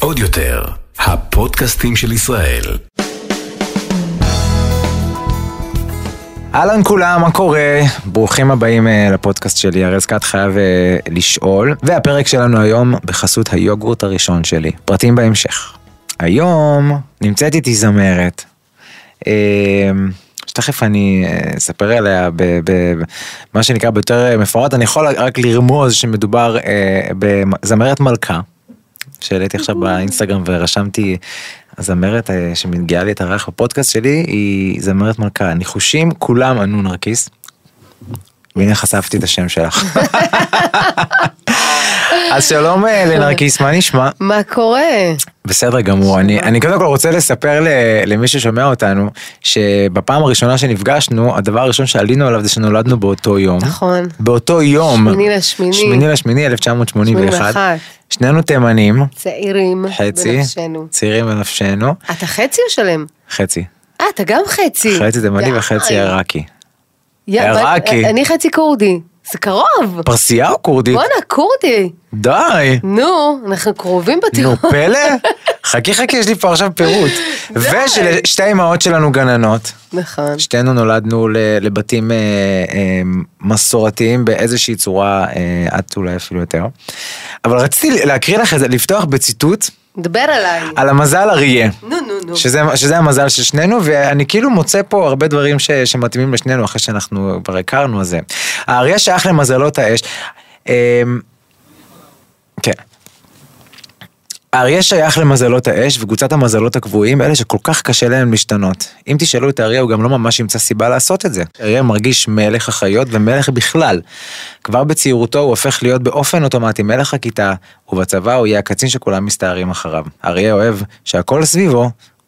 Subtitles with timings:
[0.00, 0.64] עוד יותר,
[0.98, 2.62] הפודקאסטים של ישראל.
[6.54, 7.80] אהלן כולם, מה קורה?
[8.04, 11.74] ברוכים הבאים אה, לפודקאסט שלי, ארז קאט חייב אה, לשאול.
[11.82, 14.70] והפרק שלנו היום בחסות היוגורט הראשון שלי.
[14.84, 15.72] פרטים בהמשך.
[16.18, 18.44] היום נמצאת איתי זמרת.
[20.58, 22.30] אה, שתכף אני אה, אספר עליה
[23.54, 28.40] במה שנקרא ביותר מפורט, אני יכול רק לרמוז שמדובר אה, בזמרת מלכה.
[29.20, 31.16] שהעליתי עכשיו באינסטגרם ורשמתי,
[31.78, 37.28] הזמרת אה, שמגיעה לי את הריח בפודקאסט שלי היא זמרת מלכה, ניחושים כולם ענו נרקיס.
[38.56, 39.84] והנה חשפתי את השם שלך.
[42.34, 44.10] אז שלום אה, לנרקיס, מה נשמע?
[44.20, 44.80] מה קורה?
[45.44, 47.68] בסדר גמור, אני, אני קודם כל רוצה לספר ל,
[48.06, 49.10] למי ששומע אותנו,
[49.40, 53.58] שבפעם הראשונה שנפגשנו, הדבר הראשון שעלינו עליו זה שנולדנו באותו יום.
[53.62, 54.08] נכון.
[54.20, 55.08] באותו יום.
[55.12, 55.72] שמיני לשמיני.
[55.72, 57.54] שמיני לשמיני 1981.
[58.10, 59.04] שנינו תימנים.
[59.16, 59.86] צעירים.
[59.96, 60.36] חצי.
[60.36, 60.86] בנפשנו.
[60.90, 61.94] צעירים בנפשנו.
[62.10, 63.06] אתה חצי או שלם?
[63.30, 63.64] חצי.
[64.00, 64.98] אה, אתה גם חצי.
[64.98, 65.58] חצי תימני.
[65.58, 66.44] וחצי עיראקי.
[67.26, 68.06] עיראקי.
[68.06, 69.00] אני חצי כורדי.
[69.32, 70.02] זה קרוב.
[70.04, 70.94] פרסייה או כורדית?
[70.94, 71.90] בואנה, כורדי.
[72.14, 72.80] די.
[72.82, 74.56] נו, אנחנו קרובים נו, בתיאור.
[74.56, 74.98] פלא?
[75.70, 77.10] חכי חכי, יש לי פה עכשיו פירוט.
[77.52, 79.72] וששתי אמהות שלנו גננות.
[79.92, 80.38] נכון.
[80.38, 81.28] שתינו נולדנו
[81.60, 83.02] לבתים אה, אה,
[83.40, 86.66] מסורתיים באיזושהי צורה, אה, את אולי אפילו יותר.
[87.44, 90.62] אבל רציתי להקריא לך את זה, לפתוח בציטוט דבר עליי.
[90.76, 91.70] על המזל אריה.
[91.82, 92.36] נו, נו, נו.
[92.36, 96.80] שזה, שזה המזל של שנינו, ואני כאילו מוצא פה הרבה דברים ש, שמתאימים לשנינו אחרי
[96.80, 98.20] שאנחנו כבר הכרנו את זה.
[98.66, 100.00] האריה שייך למזלות האש.
[100.68, 100.72] אמ,
[102.62, 102.72] כן.
[104.54, 108.88] האריה שייך למזלות האש וקבוצת המזלות הקבועים, אלה שכל כך קשה להם להשתנות.
[109.08, 111.44] אם תשאלו את האריה, הוא גם לא ממש ימצא סיבה לעשות את זה.
[111.58, 114.00] האריה מרגיש מלך החיות ומלך בכלל.
[114.64, 117.54] כבר בצעירותו הוא הופך להיות באופן אוטומטי מלך הכיתה,
[117.92, 120.04] ובצבא הוא יהיה הקצין שכולם מסתערים אחריו.
[120.22, 121.82] האריה אוהב שהכל סביבו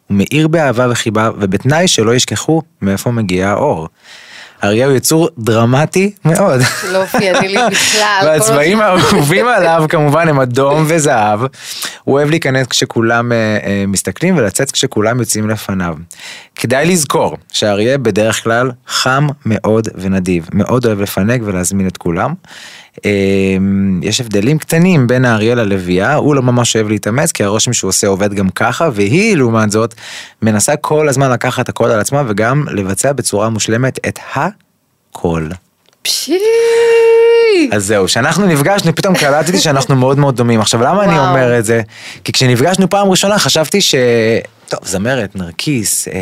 [0.07, 3.87] הוא מאיר באהבה וחיבה, ובתנאי שלא ישכחו מאיפה מגיע האור.
[4.61, 6.61] האריה הוא יצור דרמטי מאוד.
[6.91, 8.19] לא אופייני לי בכלל.
[8.21, 11.39] כל והצבעים האהובים עליו כמובן הם אדום וזהב.
[12.03, 15.95] הוא אוהב להיכנס כשכולם אה, אה, מסתכלים ולצאת כשכולם יוצאים לפניו.
[16.55, 22.33] כדאי לזכור שהאריה בדרך כלל חם מאוד ונדיב, מאוד אוהב לפנק ולהזמין את כולם.
[23.05, 23.11] אה,
[24.01, 28.07] יש הבדלים קטנים בין האריה ללוויה, הוא לא ממש אוהב להתאמץ כי הרושם שהוא עושה
[28.07, 29.93] עובד גם ככה, והיא לעומת זאת
[30.41, 35.47] מנסה כל הזמן לקחת הכל על עצמה וגם לבצע בצורה מושלמת את הכל.
[36.01, 36.39] פשי.
[37.71, 40.61] אז זהו, כשאנחנו נפגשנו פתאום קלטתי שאנחנו מאוד מאוד דומים.
[40.61, 41.29] עכשיו למה אני וואו.
[41.29, 41.81] אומר את זה?
[42.23, 43.95] כי כשנפגשנו פעם ראשונה חשבתי ש...
[44.69, 46.13] טוב, זמרת, נרקיס, אה,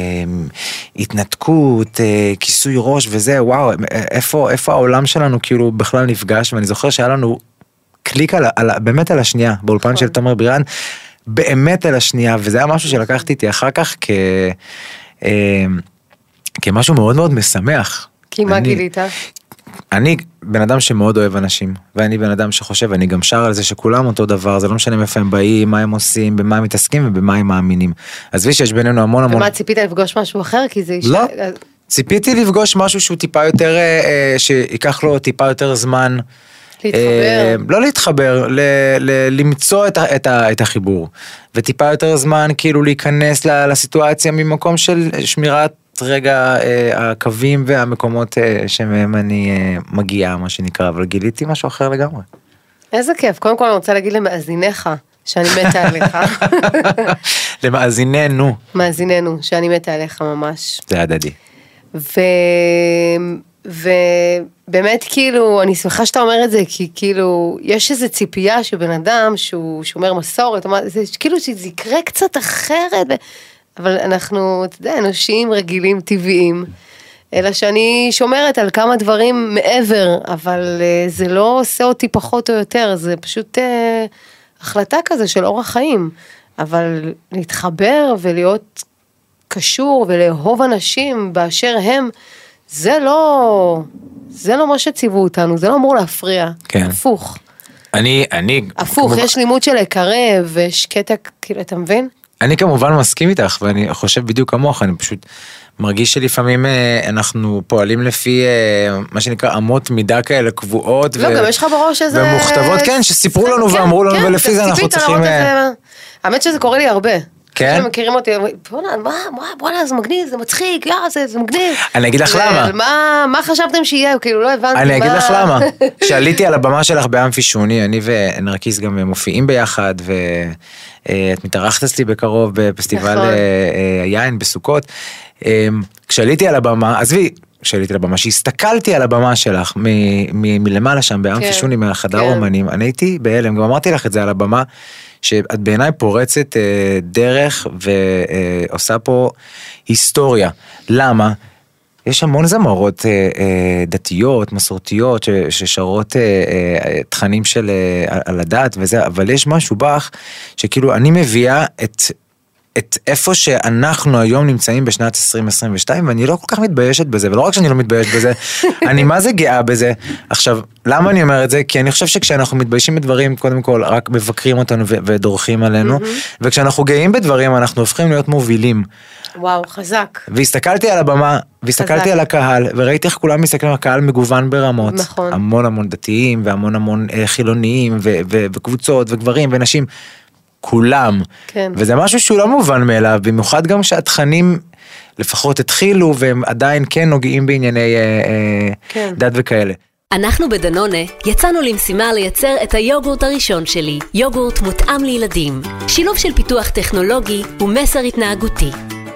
[0.96, 3.76] התנתקות, אה, כיסוי ראש וזה, וואו, אה,
[4.12, 7.38] איפה, איפה העולם שלנו כאילו בכלל נפגש, ואני זוכר שהיה לנו
[8.04, 9.98] קליק על, על, באמת על השנייה, באולפן נכון.
[9.98, 10.62] של תומר בירן,
[11.28, 14.10] באמת על השנייה, וזה היה משהו שלקחתי איתי אחר כך כ...
[15.24, 15.66] אה,
[16.62, 18.08] כמשהו מאוד מאוד משמח.
[18.32, 18.98] כי מה אני- גילית?
[19.92, 23.64] אני בן אדם שמאוד אוהב אנשים, ואני בן אדם שחושב, אני גם שר על זה
[23.64, 27.08] שכולם אותו דבר, זה לא משנה מאיפה הם באים, מה הם עושים, במה הם מתעסקים
[27.08, 27.94] ובמה הם מאמינים.
[28.32, 29.36] עזבי שיש בינינו המון המון...
[29.36, 30.66] ומה, ציפית לפגוש משהו אחר?
[30.70, 31.10] כי זה אישה...
[31.10, 31.20] לא.
[31.88, 36.18] ציפיתי לפגוש משהו שהוא טיפה יותר, אה, אה, שייקח לו טיפה יותר זמן.
[36.84, 37.02] להתחבר.
[37.02, 38.60] אה, לא להתחבר, ל,
[39.00, 41.10] ל, למצוא את, ה, את, ה, את החיבור.
[41.56, 49.16] וטיפה יותר זמן כאילו להיכנס לסיטואציה ממקום של שמירת רגע אה, הקווים והמקומות אה, שמהם
[49.16, 52.22] אני אה, מגיעה, מה שנקרא, אבל גיליתי משהו אחר לגמרי.
[52.94, 53.40] איזה כיף.
[53.40, 54.90] קודם כל אני רוצה להגיד למאזיניך
[55.26, 56.18] שאני מתה עליך.
[57.64, 60.82] למאזיננו, מאזיננו, שאני מתה עליך ממש.
[60.88, 61.32] זה הדדי.
[61.96, 62.20] ו...
[63.66, 69.34] ובאמת כאילו, אני שמחה שאתה אומר את זה, כי כאילו, יש איזו ציפייה שבן אדם
[69.36, 73.14] שהוא שומר מסורת, זה כאילו שזה יקרה קצת אחרת, ו...
[73.80, 76.66] אבל אנחנו, אתה יודע, אנושיים רגילים, טבעיים.
[77.34, 82.56] אלא שאני שומרת על כמה דברים מעבר, אבל אה, זה לא עושה אותי פחות או
[82.56, 84.06] יותר, זה פשוט אה,
[84.62, 86.10] החלטה כזה של אורח חיים.
[86.60, 88.84] אבל להתחבר ולהיות
[89.48, 92.10] קשור ולאהוב אנשים באשר הם,
[92.70, 93.80] זה לא,
[94.30, 96.50] זה לא מה שציוו אותנו, זה לא אמור להפריע.
[96.70, 96.84] כן.
[96.84, 97.38] הפוך.
[97.94, 102.10] אני, אני, הפוך, כמו- יש לימוד של לקרב, ויש קטע, כאילו, אתה מבין?
[102.42, 105.26] אני כמובן מסכים איתך ואני חושב בדיוק כמוך אני פשוט
[105.80, 111.44] מרגיש שלפעמים אה, אנחנו פועלים לפי אה, מה שנקרא אמות מידה כאלה קבועות לא, גם
[111.48, 112.24] יש לך בראש איזה...
[112.24, 115.70] ומוכתבות כן שסיפרו לנו כן, ואמרו לנו כן, ולפי זה אנחנו צריכים אה,
[116.24, 117.35] האמת שזה קורה לי הרבה.
[117.56, 117.84] כן?
[117.88, 118.32] מכירים אותי,
[118.72, 121.76] בואנה, מה, מה, בואנה, זה מגניב, זה מצחיק, יאה, זה, זה מגניב.
[121.96, 122.70] אני אגיד לך למה.
[122.74, 122.90] מה,
[123.32, 124.20] מה חשבתם שיהיה?
[124.20, 124.82] כאילו, לא הבנתי.
[124.82, 125.60] אני אגיד מה- לך למה.
[126.02, 129.96] כשעליתי על הבמה שלך באמפי שוני, אני ונרקיס גם מופיעים ביחד,
[131.06, 133.28] ואת מתארחת אצלי בקרוב בפסטיבל נכון.
[133.28, 134.86] אה, אה, היין בסוכות.
[135.46, 135.68] אה,
[136.08, 137.30] כשעליתי על הבמה, עזבי,
[137.62, 139.82] כשעליתי על הבמה, שהסתכלתי על הבמה שלך מ-
[140.42, 142.26] מ- מלמעלה שם באמפי כן, שוני מהחדר כן.
[142.26, 144.64] אומנים, אני הייתי בהלם, גם אמרתי לך את זה על הבמה,
[145.26, 149.30] שאת בעיניי פורצת אה, דרך ועושה פה
[149.88, 150.50] היסטוריה.
[150.90, 151.34] למה?
[152.06, 158.40] יש המון זמרות אה, אה, דתיות, מסורתיות, ש, ששרות אה, אה, תכנים של אה, על
[158.40, 160.10] הדת וזה, אבל יש משהו בך,
[160.58, 162.02] שכאילו אני מביאה את,
[162.78, 167.54] את איפה שאנחנו היום נמצאים בשנת 2022, ואני לא כל כך מתביישת בזה, ולא רק
[167.54, 168.32] שאני לא מתביישת בזה,
[168.90, 169.94] אני מה זה גאה בזה.
[170.30, 171.64] עכשיו, למה אני אומר את זה?
[171.64, 176.00] כי אני חושב שכשאנחנו מתביישים בדברים, קודם כל רק מבקרים אותנו ו- ודורכים עלינו,
[176.42, 178.84] וכשאנחנו גאים בדברים, אנחנו הופכים להיות מובילים.
[179.40, 180.20] וואו, חזק.
[180.28, 182.12] והסתכלתי על הבמה, והסתכלתי חזק.
[182.12, 184.94] על הקהל, וראיתי איך כולם מסתכלים על הקהל מגוון ברמות.
[184.94, 185.34] נכון.
[185.34, 189.86] המון המון דתיים, והמון המון אה, חילוניים, ו- ו- וקבוצות, וגברים, ונשים.
[190.66, 191.22] כולם.
[191.48, 191.72] כן.
[191.76, 194.60] וזה משהו שהוא לא מובן מאליו, במיוחד גם שהתכנים
[195.20, 199.14] לפחות התחילו, והם עדיין כן נוגעים בענייני אה, אה, כן.
[199.18, 199.74] דת וכאלה.
[200.12, 205.62] אנחנו בדנונה יצאנו למשימה לייצר את היוגורט הראשון שלי, יוגורט מותאם לילדים.
[205.88, 208.72] שילוב של פיתוח טכנולוגי ומסר התנהגותי.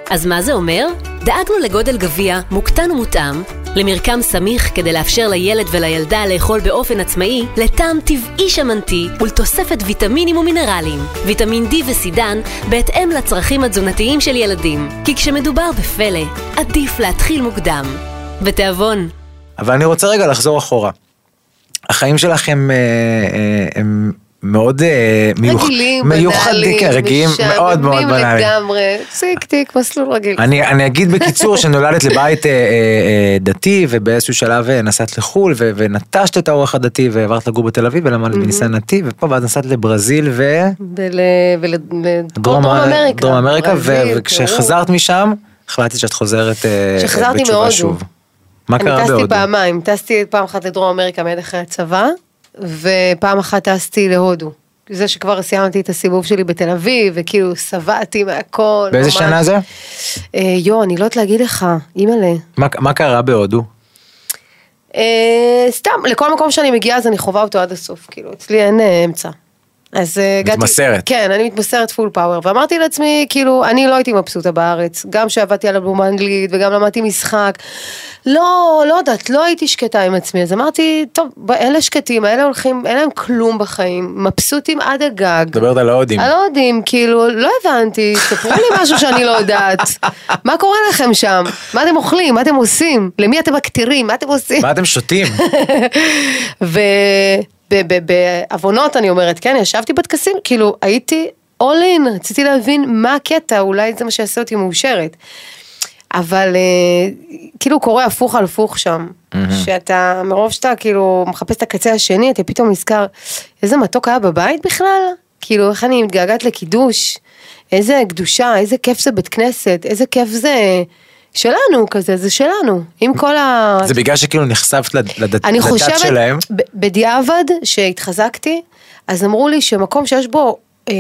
[0.10, 0.88] אז מה זה אומר?
[1.24, 3.42] דאגנו לגודל גביע מוקטן ומותאם,
[3.76, 11.00] למרקם סמיך כדי לאפשר לילד ולילדה לאכול באופן עצמאי, לטעם טבעי שמנתי ולתוספת ויטמינים ומינרלים,
[11.26, 12.40] ויטמין D וסידן,
[12.70, 14.90] בהתאם לצרכים התזונתיים של ילדים.
[15.06, 16.26] כי כשמדובר בפלא,
[16.58, 17.86] עדיף להתחיל מוקדם.
[18.42, 19.10] בתיאבון.
[19.60, 20.92] אבל אני רוצה רגע לחזור אחורה.
[21.90, 24.12] החיים שלך הם, אה, אה, הם
[24.44, 28.48] מאוד אה, מיוח- רגילים, מיוחדים, בנאליים, כן, רגילים מאוד מאוד בנאליים.
[28.48, 30.36] לגמרי, ציק טיק, מסלול רגיל.
[30.40, 35.54] אני, אני אגיד בקיצור שנולדת לבית אה, אה, אה, דתי ובאיזשהו שלב אה, נסעת לחו"ל
[35.58, 39.66] ו- ונטשת את האורח הדתי ועברת לגור בתל אביב ולמדת בניסן נתיב ופה ואז נסעת
[39.66, 40.60] לברזיל ו...
[41.62, 42.04] ולדרום
[42.40, 43.22] דרום אמריקה.
[43.22, 45.34] דרום אמריקה ו- וכשחזרת משם
[45.70, 47.72] החלטתי שאת חוזרת אה, בתשובה.
[47.72, 48.04] שוב.
[48.70, 49.30] מה קרה אני טסתי בהודו?
[49.36, 52.08] פעמיים, טסתי פעם אחת לדרום אמריקה מיד אחרי הצבא,
[52.62, 54.52] ופעם אחת טסתי להודו.
[54.90, 58.90] זה שכבר סיימתי את הסיבוב שלי בתל אביב, וכאילו שבעתי מהכל.
[58.92, 59.18] באיזה ממש.
[59.18, 59.58] שנה זה?
[60.36, 61.66] אה, יו, אני לא יודעת להגיד לך,
[61.96, 62.34] אימא'לה.
[62.58, 63.64] מה- מה קרה בהודו?
[64.96, 68.80] אה, סתם, לכל מקום שאני מגיעה אז אני חווה אותו עד הסוף, כאילו, אצלי אין
[68.80, 69.30] אה, אמצע.
[69.94, 70.58] אז אה, הגעתי...
[70.58, 71.04] מתמסרת.
[71.06, 75.68] כן, אני מתמסרת פול פאוור, ואמרתי לעצמי, כאילו, אני לא הייתי מבסוטה בארץ, גם שעבדתי
[75.68, 77.54] על אלבום האנגלית וגם למדתי משחק.
[78.26, 82.84] לא, לא יודעת, לא הייתי שקטה עם עצמי, אז אמרתי, טוב, אלה שקטים, אלה הולכים,
[82.86, 85.46] אין להם כלום בחיים, מבסוטים עד הגג.
[85.48, 86.20] מדברת על ההודים.
[86.20, 89.80] לא יודעים, כאילו, לא הבנתי, ספרו לי משהו שאני לא יודעת.
[90.44, 91.44] מה קורה לכם שם?
[91.74, 92.36] מה אתם אוכלים?
[92.36, 93.12] מה אתם עושים?
[93.20, 94.08] למי אתם מקטירים?
[94.08, 94.62] מה אתם עושים?
[94.62, 95.28] מה אתם שותים?
[97.74, 101.28] ובעוונות אני אומרת, כן, ישבתי בטקסים, כאילו הייתי
[101.64, 105.16] all in, רציתי להבין מה הקטע, אולי זה מה שיעשה אותי מאושרת.
[106.14, 107.10] אבל אה,
[107.60, 109.08] כאילו קורה הפוך על הפוך שם,
[109.66, 113.06] שאתה, מרוב שאתה כאילו מחפש את הקצה השני, אתה פתאום נזכר,
[113.64, 115.02] איזה מתוק היה בבית בכלל?
[115.42, 117.18] כאילו איך אני מתגעגעת לקידוש,
[117.72, 120.84] איזה קדושה, איזה כיף זה בית כנסת, איזה כיף זה
[121.34, 123.80] שלנו כזה, זה שלנו, עם כל ה...
[123.86, 126.38] זה בגלל שכאילו נחשפת לד- לדת אני לדת חושבת, שלהם.
[126.74, 128.62] בדיעבד, שהתחזקתי,
[129.08, 130.58] אז אמרו לי שמקום שיש בו
[130.90, 130.94] אה,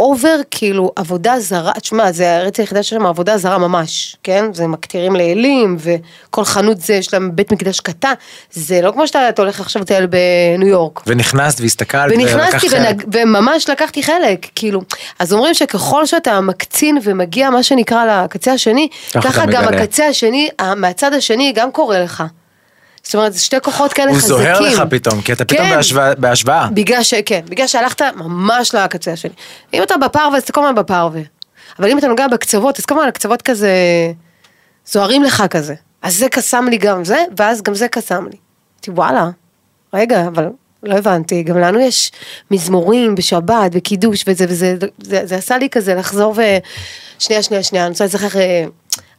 [0.00, 4.44] אובר כאילו עבודה זרה, תשמע, זה הארץ היחידה שיש שם עבודה זרה ממש, כן?
[4.52, 8.12] זה מקטירים לאלים, וכל חנות זה, יש להם בית מקדש קטן,
[8.52, 11.00] זה לא כמו שאתה אתה הולך עכשיו לטייל בניו יורק.
[11.06, 12.96] ונכנסת והסתכלת ונכנסתי ולקחת חלק.
[12.96, 13.04] ונג...
[13.12, 14.80] וממש לקחתי חלק, כאילו,
[15.18, 18.88] אז אומרים שככל שאתה מקצין ומגיע מה שנקרא לקצה השני,
[19.22, 19.82] ככה גם מגלה.
[19.82, 22.24] הקצה השני, מהצד השני גם קורה לך.
[23.10, 24.36] זאת אומרת, זה שתי כוחות כאלה הוא חזקים.
[24.36, 25.76] זוהר לך פתאום, כי אתה פתאום כן.
[25.76, 26.68] בהשוואה- בהשוואה.
[26.74, 27.14] בגלל ש...
[27.26, 29.32] כן, בגלל שהלכת ממש לקצה השני.
[29.74, 31.20] אם אתה בפרווה, אז אתה כל הזמן בפרווה.
[31.78, 33.72] אבל אם אתה נוגע בקצוות, אז כל הזמן הקצוות כזה
[34.86, 35.74] זוהרים לך כזה.
[36.02, 38.36] אז זה קסם לי גם זה, ואז גם זה קסם לי.
[38.76, 39.30] אמרתי, וואלה,
[39.94, 40.48] רגע, אבל
[40.82, 42.12] לא הבנתי, גם לנו יש
[42.50, 46.42] מזמורים בשבת וקידוש וזה וזה, זה, זה עשה לי כזה לחזור ו...
[47.18, 48.64] שנייה, שנייה, שנייה, אני רוצה לזכר אה,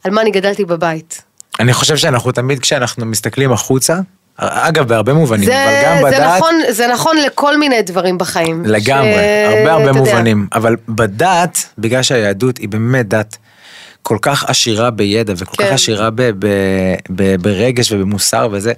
[0.03, 1.21] על מה אני גדלתי בבית.
[1.60, 4.00] אני חושב שאנחנו תמיד כשאנחנו מסתכלים החוצה,
[4.38, 8.63] אגב בהרבה מובנים, זה, אבל גם זה, בדת, נכון, זה נכון לכל מיני דברים בחיים.
[8.65, 10.12] לגמרי, ש- הרבה הרבה אתה יודע.
[10.12, 13.38] מובנים, אבל בדת, בגלל שהיהדות היא באמת דת
[14.01, 15.74] כל כך עשירה בידע וכל כך כן.
[15.74, 16.48] עשירה ב, ב,
[17.10, 18.74] ב, ברגש ובמוסר וזה,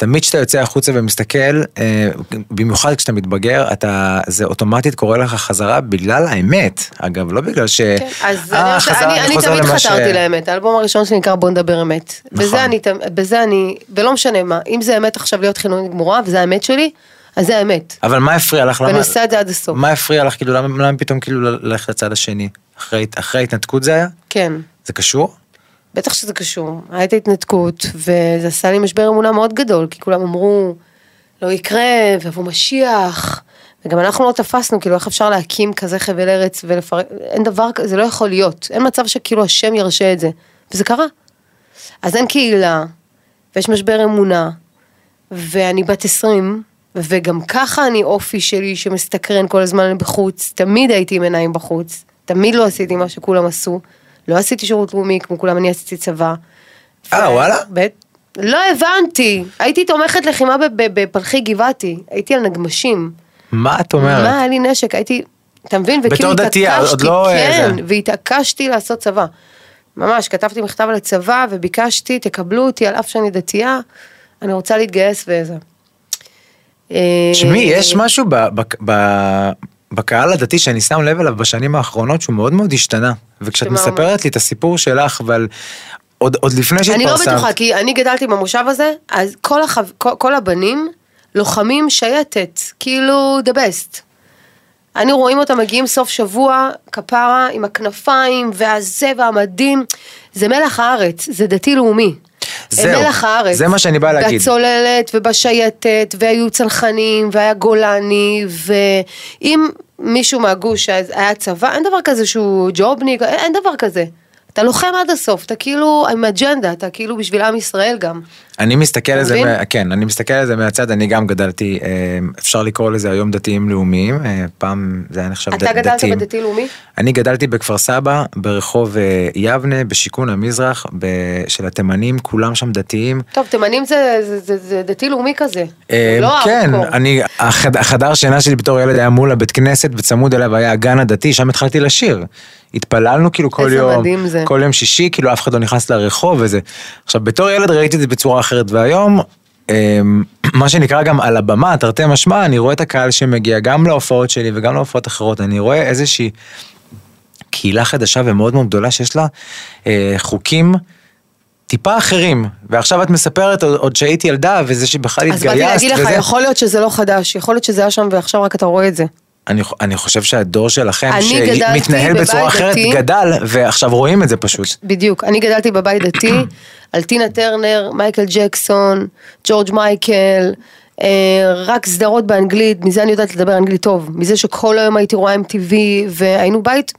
[0.00, 2.08] תמיד כשאתה יוצא החוצה ומסתכל, אה,
[2.50, 6.80] במיוחד כשאתה מתבגר, אתה, זה אוטומטית קורה לך חזרה בגלל האמת.
[6.98, 7.80] אגב, לא בגלל ש...
[7.80, 10.76] כן, אז "אה, אני, רוצה- חזר, אני, אני חוזר תמיד למה ש-" חתרתי לאמת, האלבום
[10.76, 12.14] הראשון שלי נקרא בוא נדבר אמת.
[12.32, 12.46] נכון.
[12.46, 12.80] בזה אני,
[13.14, 16.90] בזה אני, ולא משנה מה, אם זה אמת עכשיו להיות חילונית גמורה, וזה האמת שלי,
[17.36, 17.96] אז זה האמת.
[18.02, 18.80] אבל מה הפריע לך?
[18.80, 19.76] ואני עושה את זה עד הסוף.
[19.76, 20.36] מה הפריע לך?
[20.36, 22.48] כאילו, למה, למה פתאום כאילו ללכת לצד השני?
[22.78, 24.06] אחרי, אחרי ההתנתקות זה היה?
[24.30, 24.52] כן.
[24.86, 25.36] זה קשור?
[25.94, 26.80] בטח שזה קשור.
[26.90, 30.74] הייתה התנתקות, וזה עשה לי משבר אמונה מאוד גדול, כי כולם אמרו,
[31.42, 33.42] לא יקרה, ויבוא משיח.
[33.84, 37.88] וגם אנחנו לא תפסנו, כאילו, איך אפשר להקים כזה חבל ארץ ולפרק, אין דבר כזה,
[37.88, 38.68] זה לא יכול להיות.
[38.70, 40.30] אין מצב שכאילו השם ירשה את זה.
[40.72, 41.06] וזה קרה.
[42.02, 42.84] אז אין קהילה,
[43.56, 44.50] ויש משבר אמונה,
[45.30, 46.62] ואני בת 20,
[46.94, 52.54] וגם ככה אני אופי שלי שמסתקרן כל הזמן בחוץ, תמיד הייתי עם עיניים בחוץ, תמיד
[52.54, 53.80] לא עשיתי מה שכולם עשו,
[54.28, 56.34] לא עשיתי שירות לאומי כמו כולם, אני עשיתי צבא.
[57.12, 57.56] אה, וואלה?
[58.38, 63.10] לא הבנתי, הייתי תומכת לחימה בפלחי גבעתי, הייתי על נגמשים.
[63.52, 64.22] מה את אומרת?
[64.24, 65.22] מה, היה לי נשק, הייתי,
[65.66, 66.02] אתה מבין?
[66.02, 67.82] בתור וכאילו דתייה, עוד התעקשתי, לא, אה, כן, זה.
[67.86, 69.26] והתעקשתי לעשות צבא.
[69.96, 73.80] ממש, כתבתי מכתב לצבא וביקשתי, תקבלו אותי על אף שאני דתייה,
[74.42, 75.56] אני רוצה להתגייס וזה.
[77.32, 78.92] תשמעי, אה, יש משהו ב, ב, ב,
[79.92, 83.12] בקהל הדתי שאני שם לב אליו בשנים האחרונות שהוא מאוד מאוד השתנה.
[83.40, 85.48] וכשאת מספרת לי את הסיפור שלך, אבל
[86.18, 89.80] עוד, עוד לפני אני לא שהתפרסמת, בטוחה, כי אני גדלתי במושב הזה, אז כל, החו...
[89.98, 90.88] כל, כל הבנים
[91.34, 94.00] לוחמים שייטת, כאילו the best.
[94.96, 99.84] אני רואים אותם מגיעים סוף שבוע, כפרה, עם הכנפיים, והזה והמדים,
[100.32, 102.14] זה מלח הארץ, זה דתי לאומי.
[102.70, 103.56] זהו, מלח הארץ.
[103.56, 104.40] זה מה שאני בא להגיד.
[104.40, 109.68] בצוללת ובשייטת, והיו צנחנים, והיה גולני, ואם
[109.98, 114.04] מישהו מהגוש היה צבא, אין דבר כזה שהוא ג'ובניק, אין דבר כזה.
[114.52, 118.20] אתה לוחם עד הסוף, אתה כאילו עם אג'נדה, אתה כאילו בשביל עם ישראל גם.
[118.58, 119.44] אני מסתכל על זה?
[119.44, 121.88] מה- כן, אני מסתכל על זה מהצד, אני גם גדלתי, אה,
[122.38, 125.82] אפשר לקרוא לזה היום דתיים לאומיים, אה, פעם זה היה נחשב ד- אתה דתיים.
[125.82, 126.68] גדלת בדתי לאומי?
[126.98, 129.02] אני גדלתי בכפר סבא, ברחוב אה,
[129.34, 130.86] יבנה, בשיכון המזרח,
[131.48, 133.20] של התימנים, כולם שם דתיים.
[133.32, 135.64] טוב, תימנים זה, זה, זה, זה דתי לאומי כזה.
[135.90, 136.70] אה, לא כן.
[136.92, 140.98] אני, החד, החדר שינה שלי בתור ילד היה מול הבית כנסת, וצמוד אליו היה הגן
[140.98, 142.24] הדתי, שם התחלתי לשיר.
[142.74, 144.04] התפללנו כאילו כל יום.
[144.44, 146.60] כל יום שישי, כאילו אף אחד לא נכנס לרחוב וזה.
[147.04, 149.20] עכשיו, בתור ילד ראיתי את זה בצורה אחרת, והיום,
[149.70, 150.00] אה,
[150.54, 154.50] מה שנקרא גם על הבמה, תרתי משמע, אני רואה את הקהל שמגיע גם להופעות שלי
[154.54, 156.30] וגם להופעות אחרות, אני רואה איזושהי
[157.50, 159.26] קהילה חדשה ומאוד מאוד גדולה שיש לה
[159.86, 160.74] אה, חוקים.
[161.66, 166.00] טיפה אחרים, ועכשיו את מספרת עוד, שהייתי ילדה וזה שבכלל אז באתי התגייסת להגיד לך,
[166.00, 166.10] וזה.
[166.10, 168.96] יכול להיות שזה לא חדש, יכול להיות שזה היה שם ועכשיו רק אתה רואה את
[168.96, 169.04] זה.
[169.48, 172.90] אני, אני חושב שהדור שלכם, שמתנהל בצורה אחרת, דתי.
[172.90, 174.68] גדל, ועכשיו רואים את זה פשוט.
[174.84, 176.32] בדיוק, אני גדלתי בבית דתי,
[176.92, 179.06] על טינה טרנר, מייקל ג'קסון,
[179.48, 180.52] ג'ורג' מייקל,
[181.02, 181.08] אה,
[181.66, 185.74] רק סדרות באנגלית, מזה אני יודעת לדבר אנגלית טוב, מזה שכל היום הייתי רואה MTV
[186.08, 186.92] והיינו בית,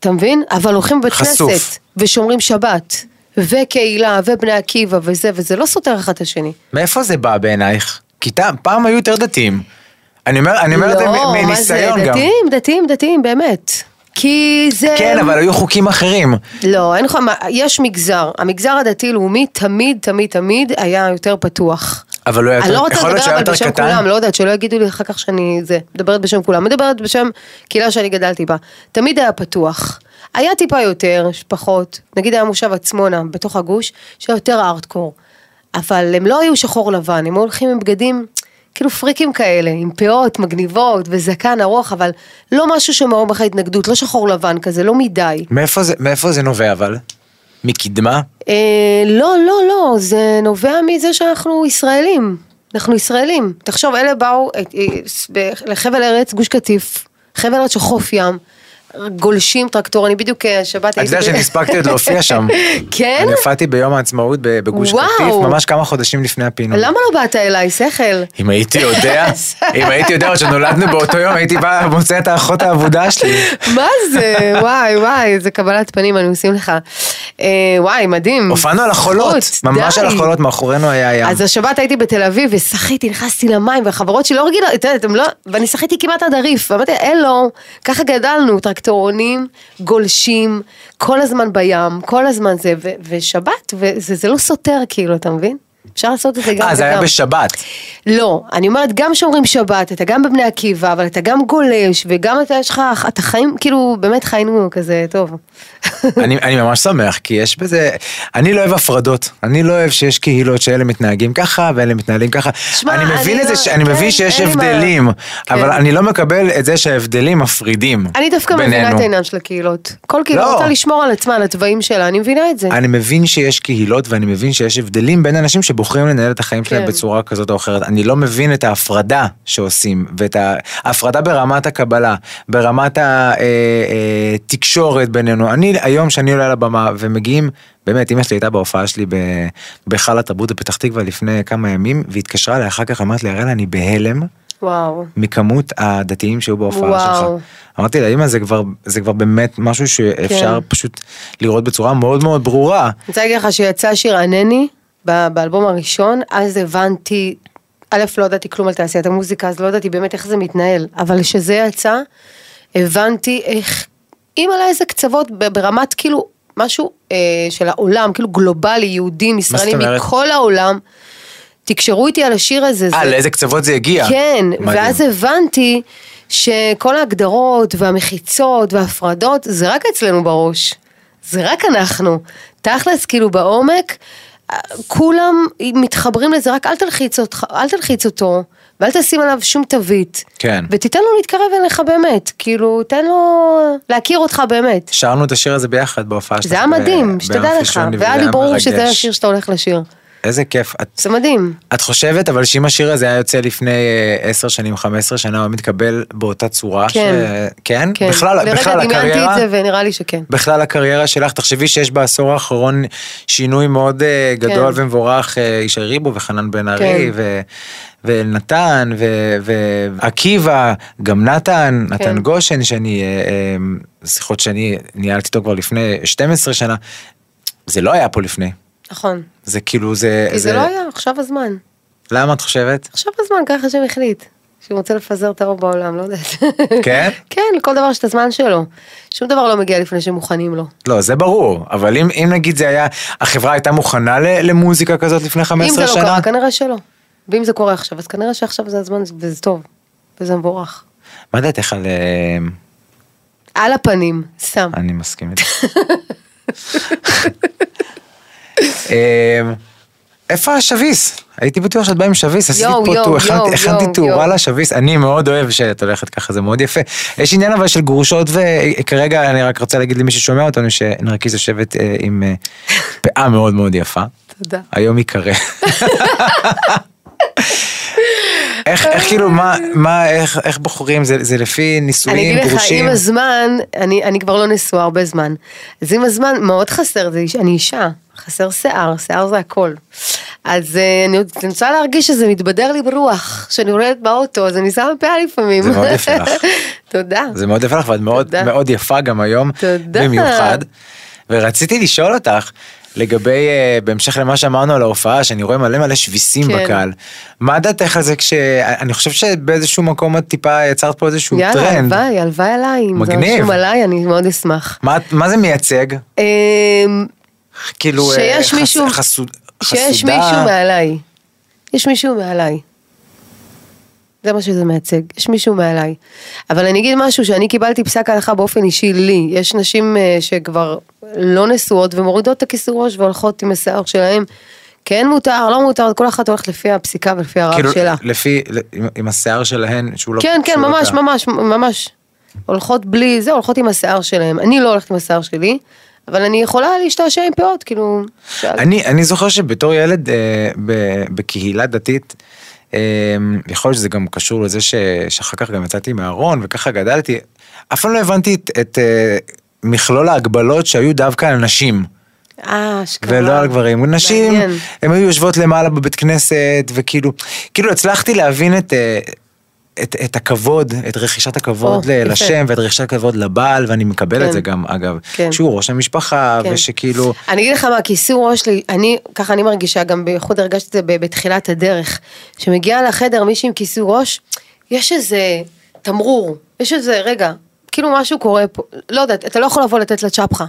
[0.00, 0.42] אתה מבין?
[0.50, 1.12] אבל הולכים בבית.
[1.12, 3.04] כנסת, ושומרים שבת,
[3.36, 6.52] וקהילה, ובני עקיבא וזה, וזה לא סותר אחד את השני.
[6.72, 8.00] מאיפה זה בא בעינייך?
[8.20, 8.30] כי
[8.62, 9.62] פעם היו יותר דתיים.
[10.26, 12.06] אני אומר, אני אומר את זה לא, זה, מניסיון גם.
[12.08, 13.72] דתיים, דתיים, דתיים, באמת.
[14.14, 14.94] כי זה...
[14.98, 16.34] כן, אבל היו חוקים אחרים.
[16.64, 22.04] לא, אין לך, יש מגזר, המגזר הדתי-לאומי תמיד, תמיד, תמיד היה יותר פתוח.
[22.26, 23.82] אבל הוא היה אני יותר- לא רוצה לדבר אבל בשם קטן?
[23.82, 27.28] כולם, לא יודעת, שלא יגידו לי אחר כך שאני זה, מדברת בשם כולם, מדברת בשם
[27.68, 28.56] קהילה שאני גדלתי בה.
[28.92, 30.00] תמיד היה פתוח.
[30.34, 35.12] היה טיפה יותר, פחות, נגיד היה מושב עצמונה בתוך הגוש, שהיה יותר ארטקור.
[35.74, 38.26] אבל הם לא היו שחור לבן, הם היו הולכים עם בגדים
[38.74, 42.10] כאילו פריקים כאלה, עם פאות מגניבות וזקן ארוך, אבל
[42.52, 45.44] לא משהו שמעורר בך התנגדות, לא שחור לבן כזה, לא מדי.
[45.50, 46.96] מאיפה זה, מאיפה זה נובע אבל?
[47.64, 48.20] מקדמה?
[48.48, 48.54] אה,
[49.06, 52.36] לא, לא, לא, זה נובע מזה שאנחנו ישראלים.
[52.74, 53.52] אנחנו ישראלים.
[53.64, 54.62] תחשוב, אלה באו אה,
[55.36, 58.38] אה, לחבל ארץ, גוש קטיף, חבל ארץ של חוף ים,
[59.16, 62.48] גולשים טרקטור, אני בדיוק אה, שבת את יודעת שאני הספקתי עוד להופיע שם.
[62.96, 63.20] כן?
[63.22, 64.92] אני הופעתי ביום העצמאות בגוש.
[64.92, 66.78] קטיף, ממש כמה חודשים לפני הפינוי.
[66.78, 68.04] למה לא באת אליי, שכל?
[68.40, 69.26] אם הייתי יודע,
[69.78, 73.36] אם הייתי יודע שנולדנו באותו יום, הייתי בא מוצא את האחות האבודה שלי.
[73.74, 74.34] מה זה?
[74.62, 76.72] וואי, וואי, איזה קבלת פנים אנו עושים לך.
[77.40, 77.46] אה,
[77.78, 78.50] וואי, מדהים.
[78.50, 79.34] הופענו על החולות,
[79.64, 79.98] ממש.
[79.98, 81.26] על החולות, מאחורינו היה ים.
[81.26, 85.24] אז השבת הייתי בתל אביב ושחיתי, נכנסתי למים, והחברות שלי לא רגילות, את יודעת, לא,
[85.46, 87.50] ואני שחיתי כמעט עד הריף, ואמרתי, הלו,
[87.84, 89.46] ככה גדלנו, טרקטורונים,
[89.80, 90.62] גולשים,
[90.98, 92.74] כל הזמן בים, כל הזמן זה,
[93.08, 95.56] ושבת, וזה זה לא סותר כאילו, אתה מבין?
[95.94, 97.02] אפשר לעשות את זה גם אה, זה היה וגם.
[97.04, 97.50] בשבת.
[98.06, 102.36] לא, אני אומרת, גם שומרים שבת, אתה גם בבני עקיבא, אבל אתה גם גולש, וגם
[102.42, 105.30] אתה, יש לך, אתה חיים, כאילו, באמת חיינו כזה, טוב.
[106.24, 107.90] אני, אני ממש שמח, כי יש בזה,
[108.34, 112.50] אני לא אוהב הפרדות, אני לא אוהב שיש קהילות שאלה מתנהגים ככה ואלה מתנהלים ככה.
[112.74, 115.08] שמע, אני מבין אני את זה, לא- ש- אני כן, מבין שיש הבדלים,
[115.50, 115.76] אבל כן.
[115.76, 118.72] אני לא מקבל את זה שההבדלים מפרידים אני דווקא בינינו.
[118.76, 119.92] מבינה את העניין של הקהילות.
[120.06, 120.52] כל קהילה לא.
[120.54, 122.68] רוצה לשמור על עצמה, על התוואים שלה, אני מבינה את זה.
[122.68, 126.82] אני מבין שיש קהילות ואני מבין שיש הבדלים בין אנשים שבוחרים לנהל את החיים שלהם
[126.82, 126.88] כן.
[126.88, 127.82] בצורה כזאת או אחרת.
[127.82, 130.36] אני לא מבין את ההפרדה שעושים, ואת
[130.84, 132.14] ההפרדה ברמת הקבלה,
[132.48, 132.98] ברמת
[134.34, 135.50] התקשורת בינינו.
[135.52, 137.50] אני, היום שאני עולה לבמה ומגיעים,
[137.86, 139.06] באמת, אמא שלי הייתה בהופעה שלי
[139.86, 143.66] בהיכל התרבות בפתח תקווה לפני כמה ימים, והתקשרה אליי אחר כך, אמרת לי, הראלה, אני
[143.66, 144.22] בהלם.
[144.62, 145.04] וואו.
[145.16, 147.22] מכמות הדתיים שהיו בהופעה שלך.
[147.22, 147.38] וואו.
[147.80, 150.66] אמרתי לה, אמא, זה כבר, זה כבר באמת משהו שאפשר כן.
[150.68, 151.00] פשוט
[151.40, 152.84] לראות בצורה מאוד מאוד ברורה.
[152.84, 154.68] אני רוצה להגיד לך שיצא השיר ענני
[155.04, 157.34] באלבום הראשון, אז הבנתי,
[157.90, 161.22] א', לא ידעתי כלום על תעשיית המוזיקה, אז לא ידעתי באמת איך זה מתנהל, אבל
[161.22, 162.00] כשזה יצא,
[162.74, 163.86] הבנתי איך,
[164.38, 166.26] אם על איזה קצוות ברמת כאילו
[166.56, 167.16] משהו אה,
[167.50, 169.78] של העולם, כאילו גלובלי, יהודים, ישראלים?
[169.96, 170.78] מכל העולם,
[171.64, 172.88] תקשרו איתי על השיר הזה.
[172.94, 174.08] אה, זה- לאיזה קצוות זה הגיע.
[174.08, 174.68] כן, מדהים.
[174.68, 175.82] ואז הבנתי
[176.28, 180.74] שכל ההגדרות והמחיצות וההפרדות זה רק אצלנו בראש.
[181.30, 182.18] זה רק אנחנו.
[182.62, 183.96] תכלס, כאילו בעומק,
[184.88, 188.42] כולם מתחברים לזה, רק אל תלחיץ, אותך, אל תלחיץ אותו,
[188.80, 190.24] ואל תשים עליו שום תווית.
[190.38, 190.64] כן.
[190.70, 194.88] ותיתן לו להתקרב אליך באמת, כאילו, תן לו להכיר אותך באמת.
[194.92, 196.50] שרנו את השיר הזה ביחד בהופעה שלך.
[196.50, 198.84] זה היה מדהים, שתדע לך, והיה לי ברור שזה.
[198.84, 199.82] השיר שאתה הולך לשיר.
[200.24, 200.74] איזה כיף.
[200.82, 201.52] את, זה מדהים.
[201.74, 203.70] את חושבת אבל שאם השיר הזה היה יוצא לפני
[204.22, 206.86] אה, 10 שנים, 15 שנה, הוא היה מתקבל באותה צורה?
[206.88, 207.26] כן.
[207.48, 207.52] ש...
[207.64, 207.88] כן?
[207.94, 208.08] כן.
[208.08, 209.44] בכלל, בכלל לרגע דמיינתי הקריירה?
[209.44, 210.22] את זה ונראה לי שכן.
[210.30, 212.84] בכלל הקריירה שלך, תחשבי שיש בעשור האחרון
[213.26, 214.82] שינוי מאוד אה, גדול כן.
[214.82, 217.10] ומבורך, אה, ישי ריבו וחנן בן ארי, כן.
[217.14, 217.40] ו...
[218.04, 222.18] ונתן, ו- ועקיבא, גם נתן, נתן כן.
[222.18, 223.56] גושן, שאני, אה, אה,
[224.08, 226.74] שיחות שאני ניהלתי איתו כבר לפני 12 שנה,
[227.66, 228.50] זה לא היה פה לפני.
[228.90, 229.22] נכון.
[229.44, 230.28] זה כאילו, זה...
[230.32, 231.56] כי זה לא היה, עכשיו הזמן.
[232.10, 232.88] למה את חושבת?
[232.92, 234.24] עכשיו הזמן, ככה שהם החליט.
[234.66, 236.20] שהוא רוצה לפזר את הרוב בעולם, לא יודעת.
[236.82, 237.10] כן?
[237.30, 238.66] כן, לכל דבר יש את הזמן שלו.
[239.14, 240.66] שום דבר לא מגיע לפני שמוכנים לו.
[240.88, 242.86] לא, זה ברור, אבל אם, אם נגיד זה היה,
[243.20, 246.02] החברה הייתה מוכנה ל- למוזיקה כזאת לפני 15 אם זה שנה?
[246.02, 246.76] לא קרה, כנראה שלא.
[247.28, 249.62] ואם זה קורה עכשיו, אז כנראה שעכשיו זה הזמן וזה טוב.
[250.20, 250.84] וזה מבורך.
[251.34, 251.86] מה דעתך על...
[251.86, 252.38] אה,
[253.54, 254.70] על הפנים, סתם.
[254.76, 255.64] אני מסכים איתך.
[258.90, 259.40] אה,
[260.30, 261.16] איפה השביס?
[261.40, 264.26] הייתי בטוח שאת באה עם שביס, עשיתי פה טור, הכנתי- תאורה.
[264.26, 266.80] לשביס, אני מאוד אוהב שאת הולכת ככה, זה מאוד יפה.
[267.18, 271.76] יש עניין אבל של גרושות, וכרגע אני רק רוצה להגיד למי ששומע אותנו, שנרקיס יושבת
[271.76, 272.34] אה, עם אה,
[273.00, 274.02] פאה מאוד מאוד יפה.
[274.42, 274.60] תודה.
[274.72, 275.32] היום ייקרא.
[278.66, 281.04] איך, איך כאילו, מה, מה, איך, איך בוחרים?
[281.04, 282.84] זה, זה לפי אני נישואים, אגיד לך, גרושים?
[282.84, 285.34] עם הזמן, אני, אני כבר לא נשואה הרבה זמן,
[285.82, 287.88] אז עם הזמן מאוד חסר, זה, אני אישה,
[288.26, 289.72] חסר שיער, שיער זה הכל.
[290.44, 294.90] אז אה, אני רוצה להרגיש שזה מתבדר לי ברוח, שאני עולדת באוטו, אז אני שמה
[295.00, 295.62] פאה לפעמים.
[295.62, 296.30] זה מאוד יפה לך.
[296.88, 297.22] תודה.
[297.34, 298.44] זה מאוד יפה לך, ואת מאוד.
[298.44, 300.04] מאוד יפה גם היום, תודה.
[300.04, 300.58] במיוחד.
[301.30, 302.50] ורציתי לשאול אותך,
[302.96, 306.64] לגבי, אה, בהמשך למה שאמרנו על ההופעה, שאני רואה מלא מלא שביסים כן.
[306.64, 306.92] בקהל.
[307.40, 308.32] מה דעתך על זה כש...
[308.80, 311.92] אני חושב שבאיזשהו מקום את טיפה יצרת פה איזשהו יאללה, טרנד.
[311.92, 313.34] הלוואי, הלוואי עליי, אם זה מגניב.
[313.34, 314.78] רשום עליי, אני מאוד אשמח.
[314.82, 315.86] מה, מה זה מייצג?
[317.78, 319.30] כאילו, אה, שיש חס- מישהו- חסוד,
[319.62, 320.16] שיש חסודה?
[320.16, 320.98] מישהו מעליי.
[321.72, 322.60] יש מישהו מעליי.
[324.24, 325.94] זה מה שזה מייצג, יש מישהו מעליי.
[326.50, 329.26] אבל אני אגיד משהו שאני קיבלתי פסק הלכה באופן אישי לי.
[329.30, 330.78] יש נשים אה, שכבר
[331.16, 334.24] לא נשואות ומורידות את הכיסור ראש והולכות עם השיער שלהם.
[334.84, 337.94] כן מותר, לא מותר, כל אחת הולכת לפי הפסיקה ולפי הרב כאילו, שלה.
[338.02, 340.20] לפי, עם, עם השיער שלהן, שהוא לא...
[340.20, 341.04] כן, כן, לא ממש, קיים.
[341.04, 341.88] ממש, ממש.
[342.46, 344.38] הולכות בלי זה, הולכות עם השיער שלהם.
[344.40, 345.58] אני לא הולכת עם השיער שלי,
[346.10, 348.02] אבל אני יכולה להשתעשע עם פאות, כאילו...
[348.44, 350.72] אני, אני זוכר שבתור ילד אה, ב,
[351.10, 352.16] בקהילה דתית,
[352.74, 353.16] אה,
[353.48, 354.74] יכול להיות שזה גם קשור לזה ש,
[355.08, 357.18] שאחר כך גם יצאתי מהארון וככה גדלתי,
[357.72, 359.18] אף פעם לא הבנתי את, את אה,
[359.62, 361.84] מכלול ההגבלות שהיו דווקא על נשים.
[362.46, 363.18] אה, אשכרה.
[363.18, 363.84] ולא על גברים.
[363.84, 364.50] נשים, מעניין.
[364.82, 367.12] הן היו יושבות למעלה בבית כנסת, וכאילו,
[367.54, 368.98] כאילו הצלחתי להבין את, אה,
[369.82, 372.04] את, את הכבוד, את רכישת הכבוד יפה.
[372.04, 374.32] לשם, ואת רכישת הכבוד לבעל, ואני מקבל את כן.
[374.32, 375.32] זה גם, אגב, כן.
[375.32, 376.52] שהוא ראש המשפחה, כן.
[376.52, 380.68] ושכאילו, אני אגיד לך מה, כיסור ראש לי, אני, ככה אני מרגישה, גם בייחוד הרגשתי
[380.68, 382.00] את זה בתחילת הדרך.
[382.36, 384.20] כשמגיעה לחדר מישהי עם כיסור ראש,
[384.70, 385.42] יש איזה
[385.82, 387.32] תמרור, יש איזה, רגע,
[387.72, 390.44] כאילו משהו קורה פה, לא יודעת, אתה לא יכול לבוא לתת לה צ'פחה.